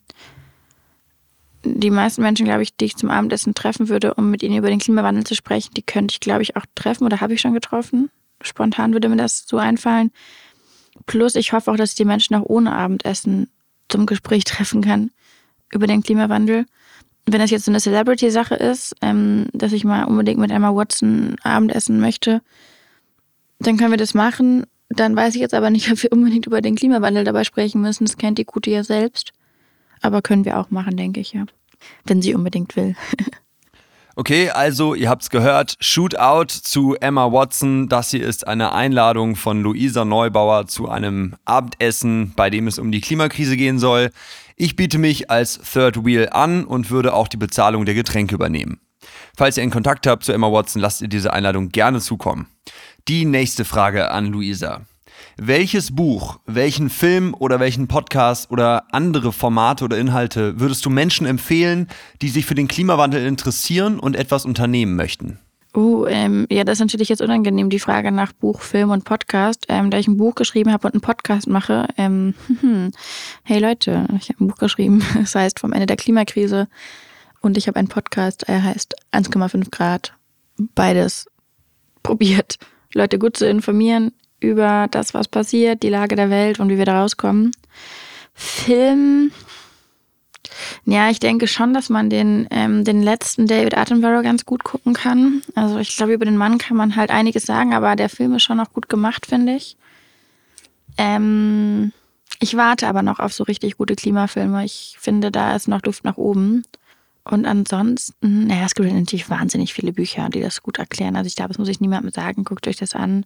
die 1.65 1.91
meisten 1.91 2.23
Menschen, 2.23 2.45
glaube 2.45 2.63
ich, 2.63 2.77
die 2.77 2.87
ich 2.87 2.97
zum 2.97 3.11
Abendessen 3.11 3.55
treffen 3.55 3.89
würde, 3.89 4.15
um 4.15 4.31
mit 4.31 4.43
ihnen 4.43 4.59
über 4.59 4.69
den 4.69 4.81
Klimawandel 4.81 5.25
zu 5.25 5.35
sprechen, 5.35 5.73
die 5.75 5.83
könnte 5.83 6.13
ich, 6.13 6.21
glaube 6.21 6.43
ich, 6.43 6.57
auch 6.57 6.67
treffen 6.75 7.05
oder 7.05 7.21
habe 7.21 7.35
ich 7.35 7.41
schon 7.41 7.55
getroffen. 7.55 8.11
Spontan 8.43 8.93
würde 8.93 9.09
mir 9.09 9.17
das 9.17 9.45
so 9.47 9.57
einfallen. 9.57 10.11
Plus, 11.07 11.35
ich 11.35 11.53
hoffe 11.53 11.71
auch, 11.71 11.77
dass 11.77 11.91
ich 11.91 11.97
die 11.97 12.05
Menschen 12.05 12.37
auch 12.37 12.45
ohne 12.45 12.73
Abendessen 12.73 13.49
zum 13.89 14.07
Gespräch 14.07 14.45
treffen 14.45 14.83
kann 14.83 15.11
über 15.71 15.87
den 15.87 16.03
Klimawandel. 16.03 16.67
Wenn 17.27 17.41
das 17.41 17.51
jetzt 17.51 17.65
so 17.65 17.71
eine 17.71 17.81
Celebrity-Sache 17.81 18.55
ist, 18.55 18.95
ähm, 19.01 19.47
dass 19.53 19.73
ich 19.73 19.85
mal 19.85 20.05
unbedingt 20.05 20.39
mit 20.39 20.51
Emma 20.51 20.75
Watson 20.75 21.37
Abendessen 21.43 21.99
möchte, 21.99 22.43
dann 23.61 23.79
können 23.79 23.93
wir 23.93 23.97
das 23.99 24.13
machen. 24.13 24.67
Dann 24.89 25.17
weiß 25.17 25.35
ich 25.35 25.41
jetzt 25.41 25.55
aber 25.55 25.71
nicht, 25.71 25.91
ob 25.93 26.03
wir 26.03 26.13
unbedingt 26.13 26.47
über 26.47 26.61
den 26.61 26.77
Klimawandel 26.77 27.25
dabei 27.25 27.45
sprechen 27.45 27.81
müssen. 27.81 28.05
Das 28.05 28.17
kennt 28.17 28.39
die 28.39 28.45
Gute 28.45 28.71
ja 28.71 28.85
selbst. 28.85 29.33
Aber 30.01 30.23
können 30.23 30.45
wir 30.45 30.59
auch 30.59 30.71
machen, 30.71 30.97
denke 30.97 31.21
ich, 31.21 31.33
ja. 31.33 31.47
Wenn 32.05 32.23
sie 32.23 32.35
unbedingt 32.35 32.77
will. 32.77 32.95
Okay, 34.17 34.49
also 34.51 34.95
ihr 34.95 35.09
habt's 35.09 35.29
gehört, 35.29 35.75
Shootout 35.81 36.47
zu 36.47 36.95
Emma 36.95 37.33
Watson. 37.33 37.89
Das 37.89 38.13
hier 38.13 38.25
ist 38.25 38.47
eine 38.47 38.73
Einladung 38.73 39.35
von 39.35 39.61
Luisa 39.61 40.05
Neubauer 40.05 40.69
zu 40.69 40.89
einem 40.89 41.35
Abendessen, 41.45 42.33
bei 42.37 42.49
dem 42.49 42.69
es 42.69 42.79
um 42.79 42.93
die 42.93 43.01
Klimakrise 43.01 43.57
gehen 43.57 43.81
soll. 43.81 44.13
Ich 44.55 44.77
biete 44.77 44.99
mich 44.99 45.33
als 45.33 45.59
Third 45.59 46.05
Wheel 46.05 46.29
an 46.31 46.65
und 46.65 46.93
würde 46.93 47.13
auch 47.13 47.27
die 47.27 47.37
Bezahlung 47.37 47.87
der 47.87 47.97
Getränke 47.97 48.37
übernehmen. 48.37 48.79
Falls 49.37 49.57
ihr 49.57 49.65
in 49.65 49.71
Kontakt 49.71 50.07
habt 50.07 50.23
zu 50.23 50.33
Emma 50.33 50.53
Watson, 50.53 50.81
lasst 50.81 51.03
ihr 51.03 51.09
diese 51.09 51.33
Einladung 51.33 51.71
gerne 51.71 52.01
zukommen. 52.01 52.47
Die 53.07 53.27
nächste 53.27 53.67
Frage 53.67 54.11
an 54.13 54.29
Luisa. 54.29 54.81
Welches 55.37 55.95
Buch, 55.95 56.41
welchen 56.47 56.89
Film 56.89 57.35
oder 57.39 57.61
welchen 57.61 57.87
Podcast 57.87 58.51
oder 58.51 58.85
andere 58.93 59.31
Formate 59.31 59.85
oder 59.85 59.99
Inhalte 59.99 60.59
würdest 60.59 60.87
du 60.87 60.89
Menschen 60.89 61.27
empfehlen, 61.27 61.89
die 62.23 62.31
sich 62.31 62.47
für 62.47 62.55
den 62.55 62.67
Klimawandel 62.67 63.27
interessieren 63.27 64.01
und 64.01 64.17
etwas 64.17 64.47
unternehmen 64.47 64.97
möchten? 64.97 65.39
Uh, 65.77 66.07
ähm, 66.07 66.47
ja, 66.51 66.65
das 66.65 66.79
ist 66.79 66.81
natürlich 66.81 67.11
jetzt 67.11 67.21
unangenehm, 67.21 67.69
die 67.69 67.79
Frage 67.79 68.11
nach 68.11 68.33
Buch, 68.33 68.63
Film 68.63 68.89
und 68.89 69.05
Podcast. 69.05 69.67
Ähm, 69.69 69.91
da 69.91 69.99
ich 69.99 70.09
ein 70.09 70.17
Buch 70.17 70.35
geschrieben 70.35 70.73
habe 70.73 70.87
und 70.89 70.95
einen 70.95 71.03
Podcast 71.03 71.47
mache, 71.47 71.89
ähm, 71.99 72.33
hey 73.43 73.59
Leute, 73.59 74.09
ich 74.19 74.31
habe 74.31 74.43
ein 74.43 74.49
Buch 74.49 74.57
geschrieben, 74.57 75.05
das 75.15 75.35
heißt 75.35 75.61
Vom 75.61 75.75
Ende 75.75 75.85
der 75.85 75.97
Klimakrise. 75.97 76.69
Und 77.43 77.59
ich 77.59 77.69
habe 77.69 77.79
einen 77.79 77.89
Podcast, 77.89 78.45
er 78.45 78.63
heißt 78.63 78.95
1,5 79.13 79.71
Grad. 79.71 80.15
Beides 80.57 81.27
probiert, 82.03 82.59
Leute 82.95 83.19
gut 83.19 83.37
zu 83.37 83.47
informieren, 83.49 84.13
über 84.41 84.87
das, 84.91 85.15
was 85.15 85.29
passiert, 85.29 85.83
die 85.83 85.89
Lage 85.89 86.17
der 86.17 86.31
Welt 86.31 86.61
und 86.61 86.69
wie 86.69 86.79
wir 86.79 86.85
da 86.85 87.01
rauskommen. 87.01 87.53
Film. 88.35 89.33
Ja, 90.85 91.11
ich 91.11 91.19
denke 91.19 91.47
schon, 91.47 91.73
dass 91.75 91.89
man 91.89 92.11
den, 92.11 92.47
ähm, 92.51 92.85
den 92.85 93.03
letzten 93.03 93.47
David 93.47 93.77
Attenborough 93.77 94.23
ganz 94.23 94.45
gut 94.45 94.65
gucken 94.65 94.93
kann. 94.93 95.43
Also 95.55 95.79
ich 95.79 95.97
glaube, 95.97 96.13
über 96.13 96.25
den 96.25 96.37
Mann 96.37 96.59
kann 96.59 96.77
man 96.77 96.97
halt 96.97 97.11
einiges 97.11 97.45
sagen, 97.45 97.75
aber 97.75 97.97
der 97.97 98.09
Film 98.09 98.35
ist 98.35 98.43
schon 98.43 98.61
auch 98.61 98.73
gut 98.73 98.89
gemacht, 98.89 99.27
finde 99.27 99.55
ich. 99.55 99.77
Ähm, 100.99 101.93
ich 102.41 102.57
warte 102.57 102.87
aber 102.89 103.03
noch 103.03 103.21
auf 103.21 103.33
so 103.33 103.45
richtig 103.45 103.79
gute 103.79 103.97
Klimafilme. 103.97 104.65
Ich 104.65 104.97
finde, 105.01 105.31
da 105.31 105.57
ist 105.57 105.69
noch 105.69 105.83
Luft 105.83 106.05
nach 106.05 106.17
oben. 106.17 106.65
Und 107.25 107.47
ansonsten, 107.47 108.47
naja, 108.47 108.67
es 108.67 108.75
gibt 108.75 108.93
natürlich 108.93 109.31
wahnsinnig 109.31 109.73
viele 109.73 109.93
Bücher, 109.93 110.29
die 110.29 110.41
das 110.41 110.63
gut 110.63 110.79
erklären. 110.79 111.17
Also 111.17 111.27
ich 111.27 111.37
glaube, 111.37 111.49
das 111.49 111.59
muss 111.59 111.69
ich 111.69 111.81
niemandem 111.81 112.11
sagen. 112.11 112.45
Guckt 112.45 112.69
euch 112.69 112.77
das 112.77 112.95
an 112.95 113.25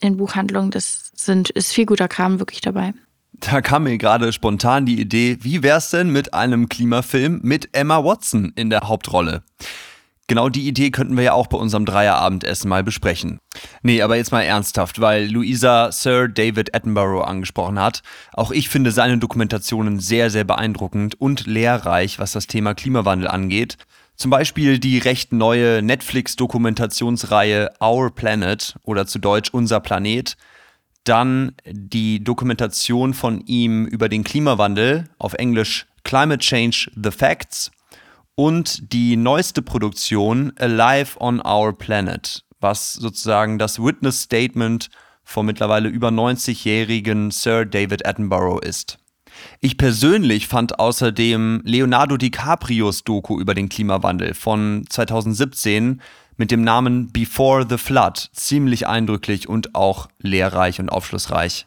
in 0.00 0.16
Buchhandlungen. 0.16 0.72
Das 0.72 1.12
sind, 1.14 1.50
ist 1.50 1.72
viel 1.72 1.86
guter 1.86 2.08
Kram 2.08 2.40
wirklich 2.40 2.60
dabei. 2.60 2.94
Da 3.32 3.60
kam 3.60 3.84
mir 3.84 3.96
gerade 3.98 4.32
spontan 4.32 4.86
die 4.86 5.00
Idee, 5.00 5.38
wie 5.40 5.62
wär's 5.62 5.90
denn 5.90 6.10
mit 6.10 6.34
einem 6.34 6.68
Klimafilm 6.68 7.40
mit 7.42 7.70
Emma 7.72 8.04
Watson 8.04 8.52
in 8.56 8.70
der 8.70 8.82
Hauptrolle? 8.82 9.42
Genau 10.28 10.48
die 10.48 10.66
Idee 10.68 10.90
könnten 10.90 11.16
wir 11.16 11.24
ja 11.24 11.32
auch 11.32 11.48
bei 11.48 11.58
unserem 11.58 11.84
Dreierabendessen 11.84 12.68
mal 12.68 12.84
besprechen. 12.84 13.40
Nee, 13.82 14.02
aber 14.02 14.16
jetzt 14.16 14.32
mal 14.32 14.42
ernsthaft, 14.42 15.00
weil 15.00 15.28
Luisa 15.28 15.90
Sir 15.92 16.28
David 16.28 16.74
Attenborough 16.74 17.26
angesprochen 17.26 17.78
hat. 17.78 18.02
Auch 18.32 18.50
ich 18.50 18.68
finde 18.68 18.92
seine 18.92 19.18
Dokumentationen 19.18 20.00
sehr, 20.00 20.30
sehr 20.30 20.44
beeindruckend 20.44 21.20
und 21.20 21.46
lehrreich, 21.46 22.18
was 22.18 22.32
das 22.32 22.46
Thema 22.46 22.74
Klimawandel 22.74 23.28
angeht. 23.28 23.76
Zum 24.16 24.30
Beispiel 24.30 24.78
die 24.78 24.98
recht 24.98 25.32
neue 25.32 25.82
Netflix-Dokumentationsreihe 25.82 27.70
Our 27.80 28.14
Planet 28.14 28.76
oder 28.84 29.06
zu 29.06 29.18
Deutsch 29.18 29.50
Unser 29.50 29.80
Planet. 29.80 30.36
Dann 31.04 31.52
die 31.66 32.22
Dokumentation 32.22 33.14
von 33.14 33.40
ihm 33.40 33.86
über 33.86 34.08
den 34.08 34.22
Klimawandel, 34.22 35.08
auf 35.18 35.34
Englisch 35.34 35.86
Climate 36.04 36.38
Change 36.38 36.90
The 36.94 37.10
Facts. 37.10 37.72
Und 38.34 38.92
die 38.92 39.16
neueste 39.16 39.60
Produktion 39.60 40.52
Alive 40.58 41.20
on 41.20 41.44
Our 41.44 41.76
Planet, 41.76 42.44
was 42.60 42.94
sozusagen 42.94 43.58
das 43.58 43.82
Witness 43.82 44.22
Statement 44.22 44.88
vom 45.22 45.46
mittlerweile 45.46 45.88
über 45.88 46.08
90-jährigen 46.08 47.30
Sir 47.30 47.66
David 47.66 48.06
Attenborough 48.06 48.62
ist. 48.64 48.98
Ich 49.60 49.76
persönlich 49.76 50.48
fand 50.48 50.78
außerdem 50.78 51.62
Leonardo 51.64 52.16
DiCaprios 52.16 53.04
Doku 53.04 53.40
über 53.40 53.54
den 53.54 53.68
Klimawandel 53.68 54.34
von 54.34 54.84
2017 54.88 56.00
mit 56.36 56.50
dem 56.50 56.64
Namen 56.64 57.12
Before 57.12 57.66
the 57.68 57.78
Flood 57.78 58.30
ziemlich 58.32 58.86
eindrücklich 58.86 59.48
und 59.48 59.74
auch 59.74 60.08
lehrreich 60.20 60.80
und 60.80 60.90
aufschlussreich. 60.90 61.66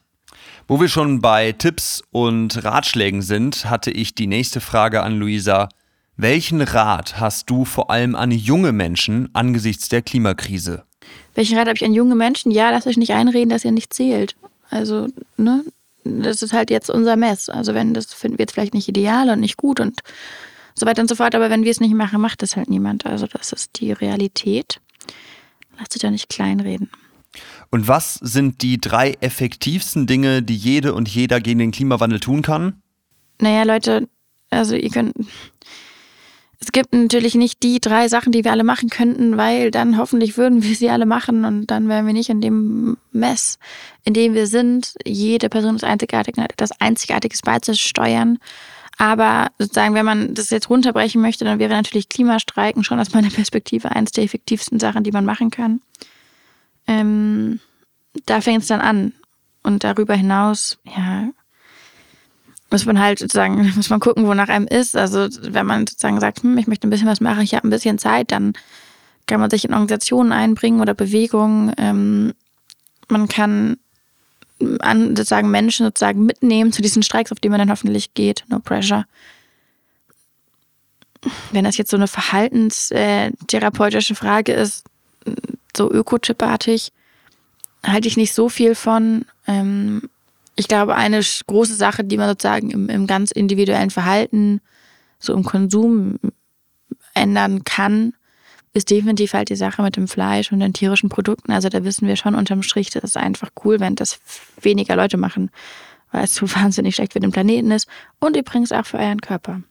Wo 0.67 0.81
wir 0.81 0.89
schon 0.89 1.21
bei 1.21 1.51
Tipps 1.51 2.03
und 2.11 2.63
Ratschlägen 2.63 3.21
sind, 3.21 3.69
hatte 3.69 3.91
ich 3.91 4.15
die 4.15 4.27
nächste 4.27 4.61
Frage 4.61 5.03
an 5.03 5.17
Luisa. 5.17 5.69
Welchen 6.17 6.61
Rat 6.61 7.19
hast 7.19 7.49
du 7.49 7.65
vor 7.65 7.91
allem 7.91 8.15
an 8.15 8.31
junge 8.31 8.71
Menschen 8.71 9.29
angesichts 9.33 9.89
der 9.89 10.01
Klimakrise? 10.01 10.85
Welchen 11.33 11.57
Rat 11.57 11.67
habe 11.67 11.75
ich 11.75 11.83
an 11.83 11.93
junge 11.93 12.15
Menschen? 12.15 12.51
Ja, 12.51 12.69
lasst 12.71 12.87
euch 12.87 12.95
nicht 12.95 13.11
einreden, 13.11 13.49
dass 13.49 13.65
ihr 13.65 13.71
nicht 13.71 13.93
zählt. 13.93 14.35
Also, 14.69 15.07
ne, 15.35 15.65
das 16.05 16.41
ist 16.41 16.53
halt 16.53 16.69
jetzt 16.69 16.89
unser 16.89 17.17
Mess. 17.17 17.49
Also 17.49 17.73
wenn 17.73 17.93
das 17.93 18.13
finden 18.13 18.37
wir 18.37 18.43
jetzt 18.43 18.53
vielleicht 18.53 18.73
nicht 18.73 18.87
ideal 18.87 19.29
und 19.29 19.41
nicht 19.41 19.57
gut 19.57 19.81
und 19.81 20.01
so 20.73 20.85
weiter 20.85 21.01
und 21.01 21.09
so 21.09 21.15
fort, 21.15 21.35
aber 21.35 21.49
wenn 21.49 21.63
wir 21.63 21.71
es 21.71 21.81
nicht 21.81 21.93
machen, 21.93 22.21
macht 22.21 22.41
das 22.41 22.55
halt 22.55 22.69
niemand. 22.69 23.05
Also 23.05 23.27
das 23.27 23.51
ist 23.51 23.81
die 23.81 23.91
Realität. 23.91 24.79
Lass 25.77 25.89
dich 25.89 26.01
da 26.01 26.11
nicht 26.11 26.29
kleinreden. 26.29 26.89
Und 27.71 27.89
was 27.89 28.13
sind 28.15 28.61
die 28.61 28.79
drei 28.79 29.17
effektivsten 29.19 30.07
Dinge, 30.07 30.41
die 30.41 30.55
jede 30.55 30.93
und 30.93 31.09
jeder 31.09 31.41
gegen 31.41 31.59
den 31.59 31.71
Klimawandel 31.71 32.21
tun 32.21 32.41
kann? 32.41 32.81
Naja, 33.41 33.63
Leute, 33.63 34.07
also 34.49 34.75
ihr 34.75 34.89
könnt. 34.89 35.13
Es 36.59 36.71
gibt 36.71 36.93
natürlich 36.93 37.35
nicht 37.35 37.63
die 37.63 37.79
drei 37.79 38.07
Sachen, 38.07 38.31
die 38.31 38.43
wir 38.43 38.51
alle 38.51 38.63
machen 38.63 38.89
könnten, 38.89 39.37
weil 39.37 39.71
dann 39.71 39.97
hoffentlich 39.97 40.37
würden 40.37 40.63
wir 40.63 40.75
sie 40.75 40.89
alle 40.89 41.05
machen 41.05 41.45
und 41.45 41.67
dann 41.67 41.89
wären 41.89 42.05
wir 42.05 42.13
nicht 42.13 42.29
in 42.29 42.41
dem 42.41 42.97
Mess, 43.11 43.59
in 44.03 44.13
dem 44.13 44.33
wir 44.33 44.47
sind. 44.47 44.95
Jede 45.05 45.49
Person 45.49 45.75
ist 45.75 45.83
einzigartig 45.83 46.37
und 46.37 46.43
hat 46.43 46.53
etwas 46.53 46.79
Einzigartiges 46.79 47.41
beizusteuern. 47.41 48.39
Aber 48.97 49.51
sozusagen, 49.59 49.93
wenn 49.93 50.05
man 50.05 50.33
das 50.33 50.49
jetzt 50.49 50.69
runterbrechen 50.69 51.21
möchte, 51.21 51.43
dann 51.43 51.59
wäre 51.59 51.73
natürlich 51.73 52.07
Klimastreiken 52.07 52.83
schon 52.83 52.99
aus 52.99 53.13
meiner 53.13 53.29
Perspektive 53.29 53.91
eines 53.91 54.11
der 54.11 54.23
effektivsten 54.23 54.79
Sachen, 54.79 55.03
die 55.03 55.11
man 55.11 55.25
machen 55.25 55.51
kann. 55.51 55.81
Ähm, 56.87 57.59
da 58.25 58.39
fängt 58.39 58.61
es 58.61 58.67
dann 58.67 58.81
an. 58.81 59.13
Und 59.63 59.83
darüber 59.83 60.13
hinaus, 60.13 60.77
ja, 60.85 61.29
muss 62.71 62.85
man 62.85 62.99
halt 62.99 63.19
sozusagen, 63.19 63.71
muss 63.75 63.89
man 63.89 63.99
gucken, 63.99 64.27
wonach 64.27 64.49
einem 64.49 64.67
ist. 64.67 64.95
Also 64.95 65.27
wenn 65.41 65.65
man 65.65 65.87
sozusagen 65.87 66.19
sagt, 66.19 66.43
hm, 66.43 66.57
ich 66.57 66.67
möchte 66.67 66.87
ein 66.87 66.89
bisschen 66.89 67.07
was 67.07 67.21
machen, 67.21 67.41
ich 67.41 67.55
habe 67.55 67.67
ein 67.67 67.71
bisschen 67.71 67.97
Zeit, 67.97 68.31
dann 68.31 68.53
kann 69.27 69.39
man 69.39 69.49
sich 69.49 69.65
in 69.65 69.73
Organisationen 69.73 70.31
einbringen 70.31 70.81
oder 70.81 70.93
Bewegungen. 70.93 71.73
Ähm, 71.77 72.33
man 73.07 73.27
kann 73.27 73.77
an, 74.79 75.15
sozusagen 75.15 75.51
Menschen 75.51 75.85
sozusagen 75.85 76.25
mitnehmen 76.25 76.71
zu 76.71 76.81
diesen 76.81 77.03
Streiks, 77.03 77.31
auf 77.31 77.39
die 77.39 77.49
man 77.49 77.59
dann 77.59 77.69
hoffentlich 77.69 78.13
geht. 78.13 78.45
No 78.47 78.59
pressure. 78.59 79.05
Wenn 81.51 81.65
das 81.65 81.77
jetzt 81.77 81.89
so 81.89 81.97
eine 81.97 82.07
verhaltenstherapeutische 82.07 84.15
Frage 84.15 84.53
ist, 84.53 84.85
so 85.75 85.91
ökotipartig, 85.91 86.93
halte 87.85 88.07
ich 88.07 88.17
nicht 88.17 88.33
so 88.33 88.49
viel 88.49 88.73
von. 88.75 89.25
Ähm, 89.47 90.09
ich 90.55 90.67
glaube, 90.67 90.95
eine 90.95 91.21
große 91.47 91.75
Sache, 91.75 92.03
die 92.03 92.17
man 92.17 92.29
sozusagen 92.29 92.71
im, 92.71 92.89
im 92.89 93.07
ganz 93.07 93.31
individuellen 93.31 93.89
Verhalten, 93.89 94.61
so 95.19 95.33
im 95.33 95.43
Konsum 95.43 96.17
ändern 97.13 97.63
kann, 97.63 98.13
ist 98.73 98.89
definitiv 98.89 99.33
halt 99.33 99.49
die 99.49 99.55
Sache 99.55 99.81
mit 99.81 99.95
dem 99.95 100.07
Fleisch 100.07 100.51
und 100.51 100.59
den 100.59 100.73
tierischen 100.73 101.09
Produkten. 101.09 101.51
Also 101.51 101.69
da 101.69 101.83
wissen 101.83 102.07
wir 102.07 102.15
schon 102.17 102.35
unterm 102.35 102.61
Strich, 102.61 102.89
das 102.89 103.03
ist 103.03 103.17
einfach 103.17 103.49
cool, 103.63 103.79
wenn 103.79 103.95
das 103.95 104.19
weniger 104.61 104.95
Leute 104.95 105.17
machen, 105.17 105.49
weil 106.11 106.25
es 106.25 106.35
so 106.35 106.47
wahnsinnig 106.55 106.95
schlecht 106.95 107.13
für 107.13 107.19
den 107.19 107.31
Planeten 107.31 107.71
ist 107.71 107.87
und 108.19 108.35
übrigens 108.35 108.71
auch 108.71 108.85
für 108.85 108.97
euren 108.97 109.21
Körper. 109.21 109.61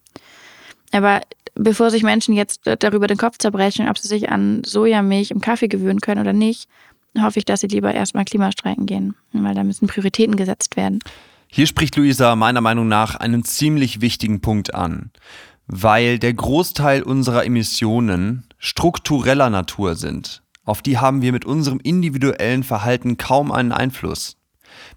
Aber 0.93 1.21
bevor 1.55 1.91
sich 1.91 2.03
Menschen 2.03 2.35
jetzt 2.35 2.63
darüber 2.65 3.07
den 3.07 3.19
Kopf 3.19 3.39
zerbrechen, 3.39 3.89
ob 3.89 3.99
sie 3.99 4.09
sich 4.09 4.31
an 4.31 4.63
Sojamilch 4.65 5.31
im 5.31 5.41
Kaffee 5.41 5.69
gewöhnen 5.69 6.01
können 6.01 6.21
oder 6.21 6.33
nicht, 6.33 6.69
hoffe 7.21 7.39
ich, 7.39 7.45
dass 7.45 7.61
sie 7.61 7.69
lieber 7.69 7.95
erstmal 7.95 8.25
Klimastreiken 8.25 8.87
gehen, 8.87 9.15
weil 9.33 9.55
da 9.55 9.65
müssen 9.65 9.87
Prioritäten 9.87 10.37
gesetzt 10.37 10.77
werden. 10.77 11.01
Hier 11.47 11.67
spricht 11.67 11.97
Luisa 11.97 12.35
meiner 12.35 12.61
Meinung 12.61 12.89
nach 12.89 13.15
einen 13.15 13.45
ziemlich 13.45 14.01
wichtigen 14.01 14.41
Punkt 14.41 14.75
an, 14.75 15.11
weil 15.67 16.19
der 16.19 16.35
Großteil 16.35 17.03
unserer 17.03 17.45
Emissionen 17.45 18.49
struktureller 18.59 19.51
Natur 19.51 19.95
sind. 19.95 20.43
Auf 20.65 20.83
die 20.83 20.99
haben 20.99 21.23
wir 21.23 21.33
mit 21.33 21.45
unserem 21.45 21.79
individuellen 21.81 22.63
Verhalten 22.63 23.19
kaum 23.19 23.53
einen 23.53 23.73
Einfluss. 23.73 24.37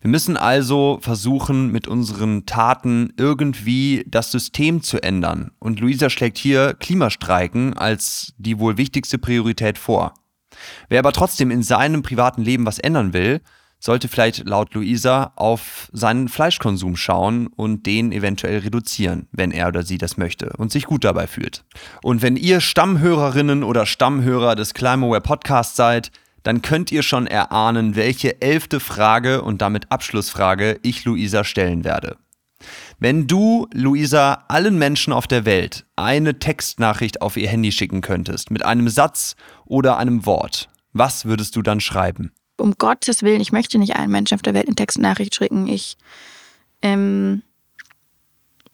Wir 0.01 0.09
müssen 0.09 0.37
also 0.37 0.99
versuchen, 1.01 1.71
mit 1.71 1.87
unseren 1.87 2.45
Taten 2.45 3.13
irgendwie 3.17 4.05
das 4.07 4.31
System 4.31 4.81
zu 4.81 5.01
ändern. 5.03 5.51
Und 5.59 5.79
Luisa 5.79 6.09
schlägt 6.09 6.37
hier 6.37 6.73
Klimastreiken 6.73 7.75
als 7.75 8.33
die 8.37 8.59
wohl 8.59 8.77
wichtigste 8.77 9.17
Priorität 9.17 9.77
vor. 9.77 10.13
Wer 10.89 10.99
aber 10.99 11.11
trotzdem 11.11 11.51
in 11.51 11.63
seinem 11.63 12.03
privaten 12.03 12.41
Leben 12.41 12.65
was 12.65 12.79
ändern 12.79 13.13
will, 13.13 13.41
sollte 13.79 14.07
vielleicht 14.07 14.47
laut 14.47 14.73
Luisa 14.73 15.33
auf 15.35 15.89
seinen 15.93 16.29
Fleischkonsum 16.29 16.95
schauen 16.95 17.47
und 17.47 17.85
den 17.85 18.11
eventuell 18.11 18.59
reduzieren, 18.59 19.27
wenn 19.31 19.51
er 19.51 19.67
oder 19.67 19.83
sie 19.83 19.97
das 19.97 20.17
möchte 20.17 20.53
und 20.57 20.71
sich 20.71 20.85
gut 20.85 21.03
dabei 21.03 21.27
fühlt. 21.27 21.63
Und 22.01 22.21
wenn 22.21 22.35
ihr 22.35 22.59
Stammhörerinnen 22.59 23.63
oder 23.63 23.85
Stammhörer 23.85 24.55
des 24.55 24.73
Climaware 24.73 25.21
Podcasts 25.21 25.75
seid, 25.75 26.11
dann 26.43 26.61
könnt 26.61 26.91
ihr 26.91 27.03
schon 27.03 27.27
erahnen, 27.27 27.95
welche 27.95 28.41
elfte 28.41 28.79
Frage 28.79 29.41
und 29.41 29.61
damit 29.61 29.91
Abschlussfrage 29.91 30.79
ich 30.81 31.03
Luisa 31.05 31.43
stellen 31.43 31.83
werde. 31.83 32.17
Wenn 32.99 33.27
du, 33.27 33.67
Luisa, 33.73 34.45
allen 34.47 34.79
Menschen 34.79 35.13
auf 35.13 35.27
der 35.27 35.45
Welt 35.45 35.85
eine 35.95 36.39
Textnachricht 36.39 37.21
auf 37.21 37.37
ihr 37.37 37.47
Handy 37.47 37.71
schicken 37.71 38.01
könntest, 38.01 38.49
mit 38.49 38.65
einem 38.65 38.89
Satz 38.89 39.35
oder 39.65 39.97
einem 39.97 40.25
Wort, 40.25 40.67
was 40.93 41.25
würdest 41.25 41.55
du 41.55 41.61
dann 41.61 41.79
schreiben? 41.79 42.31
Um 42.57 42.73
Gottes 42.79 43.21
Willen, 43.21 43.39
ich 43.39 43.51
möchte 43.51 43.77
nicht 43.77 43.95
allen 43.97 44.09
Menschen 44.09 44.33
auf 44.33 44.41
der 44.41 44.55
Welt 44.55 44.65
eine 44.65 44.75
Textnachricht 44.75 45.35
schicken. 45.35 45.67
Ich 45.67 45.95
ähm, 46.81 47.43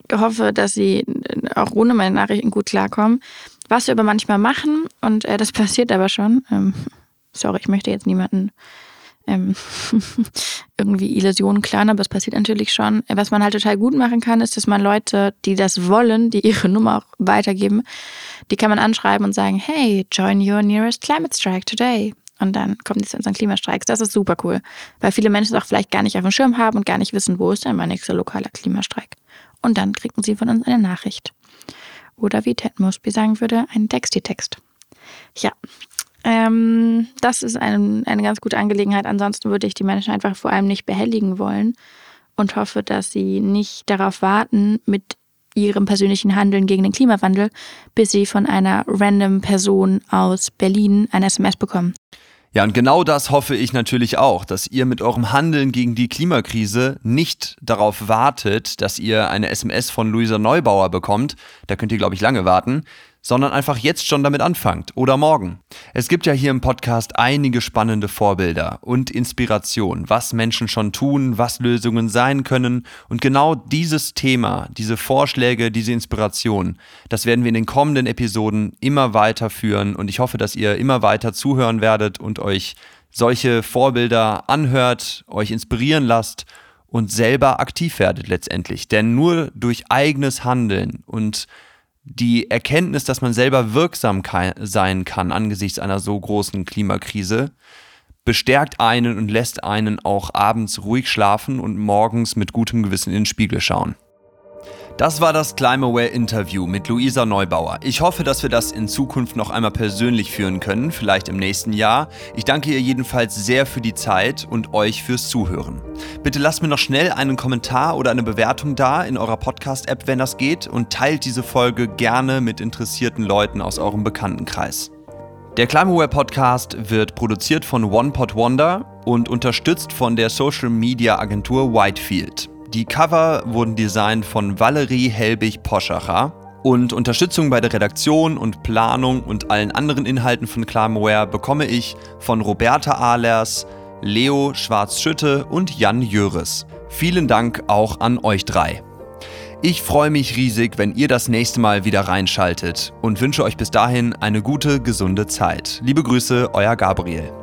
hoffe, 0.09 0.53
dass 0.53 0.73
sie 0.73 1.05
auch 1.55 1.71
ohne 1.71 1.93
meine 1.93 2.15
Nachrichten 2.15 2.49
gut 2.49 2.67
klarkommen. 2.67 3.19
Was 3.67 3.87
wir 3.87 3.91
aber 3.91 4.03
manchmal 4.03 4.37
machen, 4.37 4.85
und 5.01 5.25
äh, 5.25 5.35
das 5.35 5.51
passiert 5.51 5.91
aber 5.91 6.07
schon, 6.07 6.45
ähm, 6.49 6.73
sorry, 7.33 7.59
ich 7.59 7.67
möchte 7.67 7.91
jetzt 7.91 8.07
niemanden 8.07 8.51
ähm, 9.27 9.55
irgendwie 10.77 11.17
Illusionen 11.17 11.61
klauen, 11.61 11.89
aber 11.89 12.01
es 12.01 12.09
passiert 12.09 12.35
natürlich 12.35 12.73
schon. 12.73 13.03
Was 13.07 13.31
man 13.31 13.43
halt 13.43 13.53
total 13.53 13.77
gut 13.77 13.95
machen 13.95 14.19
kann, 14.19 14.41
ist, 14.41 14.57
dass 14.57 14.67
man 14.67 14.81
Leute, 14.81 15.33
die 15.45 15.55
das 15.55 15.87
wollen, 15.87 16.29
die 16.29 16.45
ihre 16.45 16.69
Nummer 16.69 16.97
auch 16.97 17.05
weitergeben, 17.19 17.83
die 18.51 18.55
kann 18.55 18.69
man 18.69 18.79
anschreiben 18.79 19.25
und 19.25 19.33
sagen, 19.33 19.57
hey, 19.57 20.05
join 20.11 20.39
your 20.39 20.61
nearest 20.61 21.01
climate 21.01 21.35
strike 21.35 21.65
today. 21.65 22.13
Und 22.39 22.55
dann 22.55 22.77
kommen 22.79 23.01
die 23.01 23.07
zu 23.07 23.15
unseren 23.15 23.33
Klimastreiks. 23.33 23.85
Das 23.85 24.01
ist 24.01 24.11
super 24.11 24.35
cool, 24.43 24.59
weil 24.99 25.11
viele 25.11 25.29
Menschen 25.29 25.55
es 25.55 25.61
auch 25.61 25.65
vielleicht 25.65 25.91
gar 25.91 26.03
nicht 26.03 26.17
auf 26.17 26.23
dem 26.23 26.31
Schirm 26.31 26.57
haben 26.57 26.77
und 26.77 26.85
gar 26.85 26.97
nicht 26.97 27.13
wissen, 27.13 27.39
wo 27.39 27.51
ist 27.51 27.63
denn 27.63 27.75
mein 27.75 27.89
nächster 27.89 28.13
lokaler 28.13 28.49
Klimastreik. 28.49 29.15
Und 29.61 29.77
dann 29.77 29.93
kriegen 29.93 30.21
sie 30.23 30.35
von 30.35 30.49
uns 30.49 30.65
eine 30.67 30.79
Nachricht. 30.79 31.33
Oder 32.17 32.43
wie 32.45 32.55
Ted 32.55 32.79
Mosby 32.79 33.11
sagen 33.11 33.39
würde, 33.39 33.65
einen 33.73 33.87
Texti-Text. 33.87 34.57
Ja, 35.37 35.51
ähm, 36.23 37.07
das 37.21 37.43
ist 37.43 37.57
ein, 37.57 38.05
eine 38.07 38.23
ganz 38.23 38.41
gute 38.41 38.57
Angelegenheit. 38.57 39.05
Ansonsten 39.05 39.49
würde 39.49 39.67
ich 39.67 39.73
die 39.73 39.83
Menschen 39.83 40.13
einfach 40.13 40.35
vor 40.35 40.51
allem 40.51 40.67
nicht 40.67 40.85
behelligen 40.85 41.37
wollen 41.37 41.75
und 42.35 42.55
hoffe, 42.55 42.83
dass 42.83 43.11
sie 43.11 43.39
nicht 43.39 43.89
darauf 43.89 44.21
warten 44.21 44.79
mit 44.85 45.17
ihrem 45.55 45.85
persönlichen 45.85 46.35
Handeln 46.35 46.65
gegen 46.65 46.83
den 46.83 46.91
Klimawandel, 46.91 47.49
bis 47.93 48.11
sie 48.11 48.25
von 48.25 48.45
einer 48.45 48.83
random 48.87 49.41
Person 49.41 50.01
aus 50.09 50.49
Berlin 50.49 51.07
ein 51.11 51.23
SMS 51.23 51.55
bekommen. 51.57 51.93
Ja, 52.55 52.63
und 52.63 52.73
genau 52.73 53.03
das 53.03 53.31
hoffe 53.31 53.55
ich 53.55 53.73
natürlich 53.73 54.19
auch, 54.19 54.45
dass 54.45 54.67
ihr 54.67 54.85
mit 54.85 55.01
eurem 55.01 55.31
Handeln 55.31 55.71
gegen 55.71 55.95
die 55.95 56.07
Klimakrise 56.07 56.99
nicht 57.01 57.55
darauf 57.61 58.07
wartet, 58.07 58.79
dass 58.81 58.99
ihr 58.99 59.31
eine 59.31 59.49
SMS 59.49 59.89
von 59.89 60.11
Luisa 60.11 60.37
Neubauer 60.37 60.89
bekommt, 60.89 61.35
da 61.65 61.75
könnt 61.75 61.91
ihr, 61.91 61.97
glaube 61.97 62.13
ich, 62.13 62.21
lange 62.21 62.45
warten, 62.45 62.83
sondern 63.23 63.53
einfach 63.53 63.77
jetzt 63.77 64.05
schon 64.05 64.21
damit 64.21 64.41
anfangt 64.41 64.91
oder 64.95 65.15
morgen. 65.15 65.59
Es 65.93 66.09
gibt 66.09 66.25
ja 66.25 66.33
hier 66.33 66.51
im 66.51 66.59
Podcast 66.59 67.17
einige 67.17 67.61
spannende 67.61 68.09
Vorbilder 68.09 68.79
und 68.81 69.09
Inspiration, 69.09 70.09
was 70.09 70.33
Menschen 70.33 70.67
schon 70.67 70.91
tun, 70.91 71.37
was 71.37 71.59
Lösungen 71.59 72.09
sein 72.09 72.43
können 72.43 72.85
und 73.07 73.21
genau 73.21 73.55
dieses 73.55 74.13
Thema, 74.13 74.67
diese 74.77 74.97
Vorschläge, 74.97 75.71
diese 75.71 75.93
Inspiration, 75.93 76.77
das 77.07 77.25
werden 77.25 77.45
wir 77.45 77.49
in 77.49 77.55
den 77.55 77.65
kommenden 77.65 78.07
Episoden 78.07 78.73
immer 78.81 79.13
weiterführen 79.13 79.95
und 79.95 80.09
ich 80.09 80.19
hoffe, 80.19 80.37
dass 80.37 80.55
ihr 80.55 80.75
immer 80.75 81.01
weiter 81.01 81.31
zuhören 81.31 81.79
werdet 81.79 82.19
und 82.19 82.39
euch 82.39 82.75
solche 83.09 83.63
Vorbilder 83.63 84.49
anhört, 84.49 85.23
euch 85.27 85.51
inspirieren 85.51 86.03
lasst 86.03 86.45
und 86.87 87.09
selber 87.09 87.61
aktiv 87.61 87.99
werdet 87.99 88.27
letztendlich. 88.27 88.89
Denn 88.89 89.15
nur 89.15 89.49
durch 89.55 89.85
eigenes 89.89 90.43
Handeln 90.43 91.03
und 91.05 91.47
die 92.03 92.51
Erkenntnis, 92.51 93.05
dass 93.05 93.21
man 93.21 93.33
selber 93.33 93.73
wirksam 93.73 94.21
sein 94.59 95.05
kann 95.05 95.31
angesichts 95.31 95.79
einer 95.79 95.99
so 95.99 96.19
großen 96.19 96.65
Klimakrise, 96.65 97.51
bestärkt 98.25 98.79
einen 98.79 99.17
und 99.17 99.29
lässt 99.29 99.63
einen 99.63 99.99
auch 99.99 100.33
abends 100.33 100.83
ruhig 100.83 101.09
schlafen 101.09 101.59
und 101.59 101.77
morgens 101.77 102.35
mit 102.35 102.53
gutem 102.53 102.83
Gewissen 102.83 103.09
in 103.09 103.21
den 103.21 103.25
Spiegel 103.25 103.61
schauen. 103.61 103.95
Das 104.97 105.21
war 105.21 105.33
das 105.33 105.55
Climaware 105.55 106.05
Interview 106.05 106.67
mit 106.67 106.87
Luisa 106.87 107.25
Neubauer. 107.25 107.79
Ich 107.81 108.01
hoffe, 108.01 108.23
dass 108.23 108.43
wir 108.43 108.49
das 108.51 108.71
in 108.71 108.87
Zukunft 108.87 109.35
noch 109.35 109.49
einmal 109.49 109.71
persönlich 109.71 110.31
führen 110.31 110.59
können, 110.59 110.91
vielleicht 110.91 111.29
im 111.29 111.37
nächsten 111.37 111.73
Jahr. 111.73 112.09
Ich 112.35 112.45
danke 112.45 112.69
ihr 112.69 112.79
jedenfalls 112.79 113.33
sehr 113.33 113.65
für 113.65 113.81
die 113.81 113.95
Zeit 113.95 114.47
und 114.47 114.75
euch 114.75 115.01
fürs 115.01 115.29
Zuhören. 115.29 115.81
Bitte 116.21 116.37
lasst 116.37 116.61
mir 116.61 116.67
noch 116.67 116.77
schnell 116.77 117.11
einen 117.11 117.37
Kommentar 117.37 117.97
oder 117.97 118.11
eine 118.11 118.21
Bewertung 118.21 118.75
da 118.75 119.03
in 119.03 119.17
eurer 119.17 119.37
Podcast-App, 119.37 120.05
wenn 120.05 120.19
das 120.19 120.37
geht, 120.37 120.67
und 120.67 120.91
teilt 120.91 121.25
diese 121.25 121.41
Folge 121.41 121.87
gerne 121.87 122.39
mit 122.39 122.61
interessierten 122.61 123.23
Leuten 123.23 123.61
aus 123.61 123.79
eurem 123.79 124.03
Bekanntenkreis. 124.03 124.91
Der 125.57 125.65
Climaware 125.65 126.07
Podcast 126.07 126.77
wird 126.91 127.15
produziert 127.15 127.65
von 127.65 127.83
OnePod 127.83 128.35
Wonder 128.35 129.01
und 129.05 129.27
unterstützt 129.27 129.91
von 129.91 130.15
der 130.15 130.29
Social 130.29 130.69
Media 130.69 131.17
Agentur 131.17 131.73
Whitefield. 131.73 132.52
Die 132.73 132.85
Cover 132.85 133.43
wurden 133.45 133.75
designt 133.75 134.25
von 134.25 134.59
Valerie 134.59 135.07
Helbig-Poschacher 135.07 136.33
und 136.63 136.91
Unterstützung 136.91 137.51
bei 137.51 137.61
der 137.61 137.71
Redaktion 137.71 138.35
und 138.35 138.63
Planung 138.63 139.21
und 139.21 139.51
allen 139.51 139.71
anderen 139.71 140.07
Inhalten 140.07 140.47
von 140.47 140.65
Climaware 140.65 141.27
bekomme 141.27 141.67
ich 141.67 141.95
von 142.17 142.41
Roberta 142.41 142.93
Ahlers, 142.93 143.67
Leo 144.01 144.55
Schwarz-Schütte 144.55 145.45
und 145.45 145.77
Jan 145.77 146.01
Jöres. 146.01 146.65
Vielen 146.89 147.27
Dank 147.27 147.63
auch 147.67 147.99
an 147.99 148.17
euch 148.17 148.43
drei. 148.43 148.81
Ich 149.61 149.83
freue 149.83 150.09
mich 150.09 150.35
riesig, 150.35 150.79
wenn 150.79 150.95
ihr 150.95 151.07
das 151.07 151.27
nächste 151.27 151.59
Mal 151.59 151.85
wieder 151.85 152.01
reinschaltet 152.01 152.91
und 153.03 153.21
wünsche 153.21 153.43
euch 153.43 153.55
bis 153.55 153.69
dahin 153.69 154.13
eine 154.15 154.41
gute, 154.41 154.81
gesunde 154.81 155.27
Zeit. 155.27 155.79
Liebe 155.83 156.01
Grüße, 156.01 156.49
euer 156.53 156.75
Gabriel. 156.75 157.42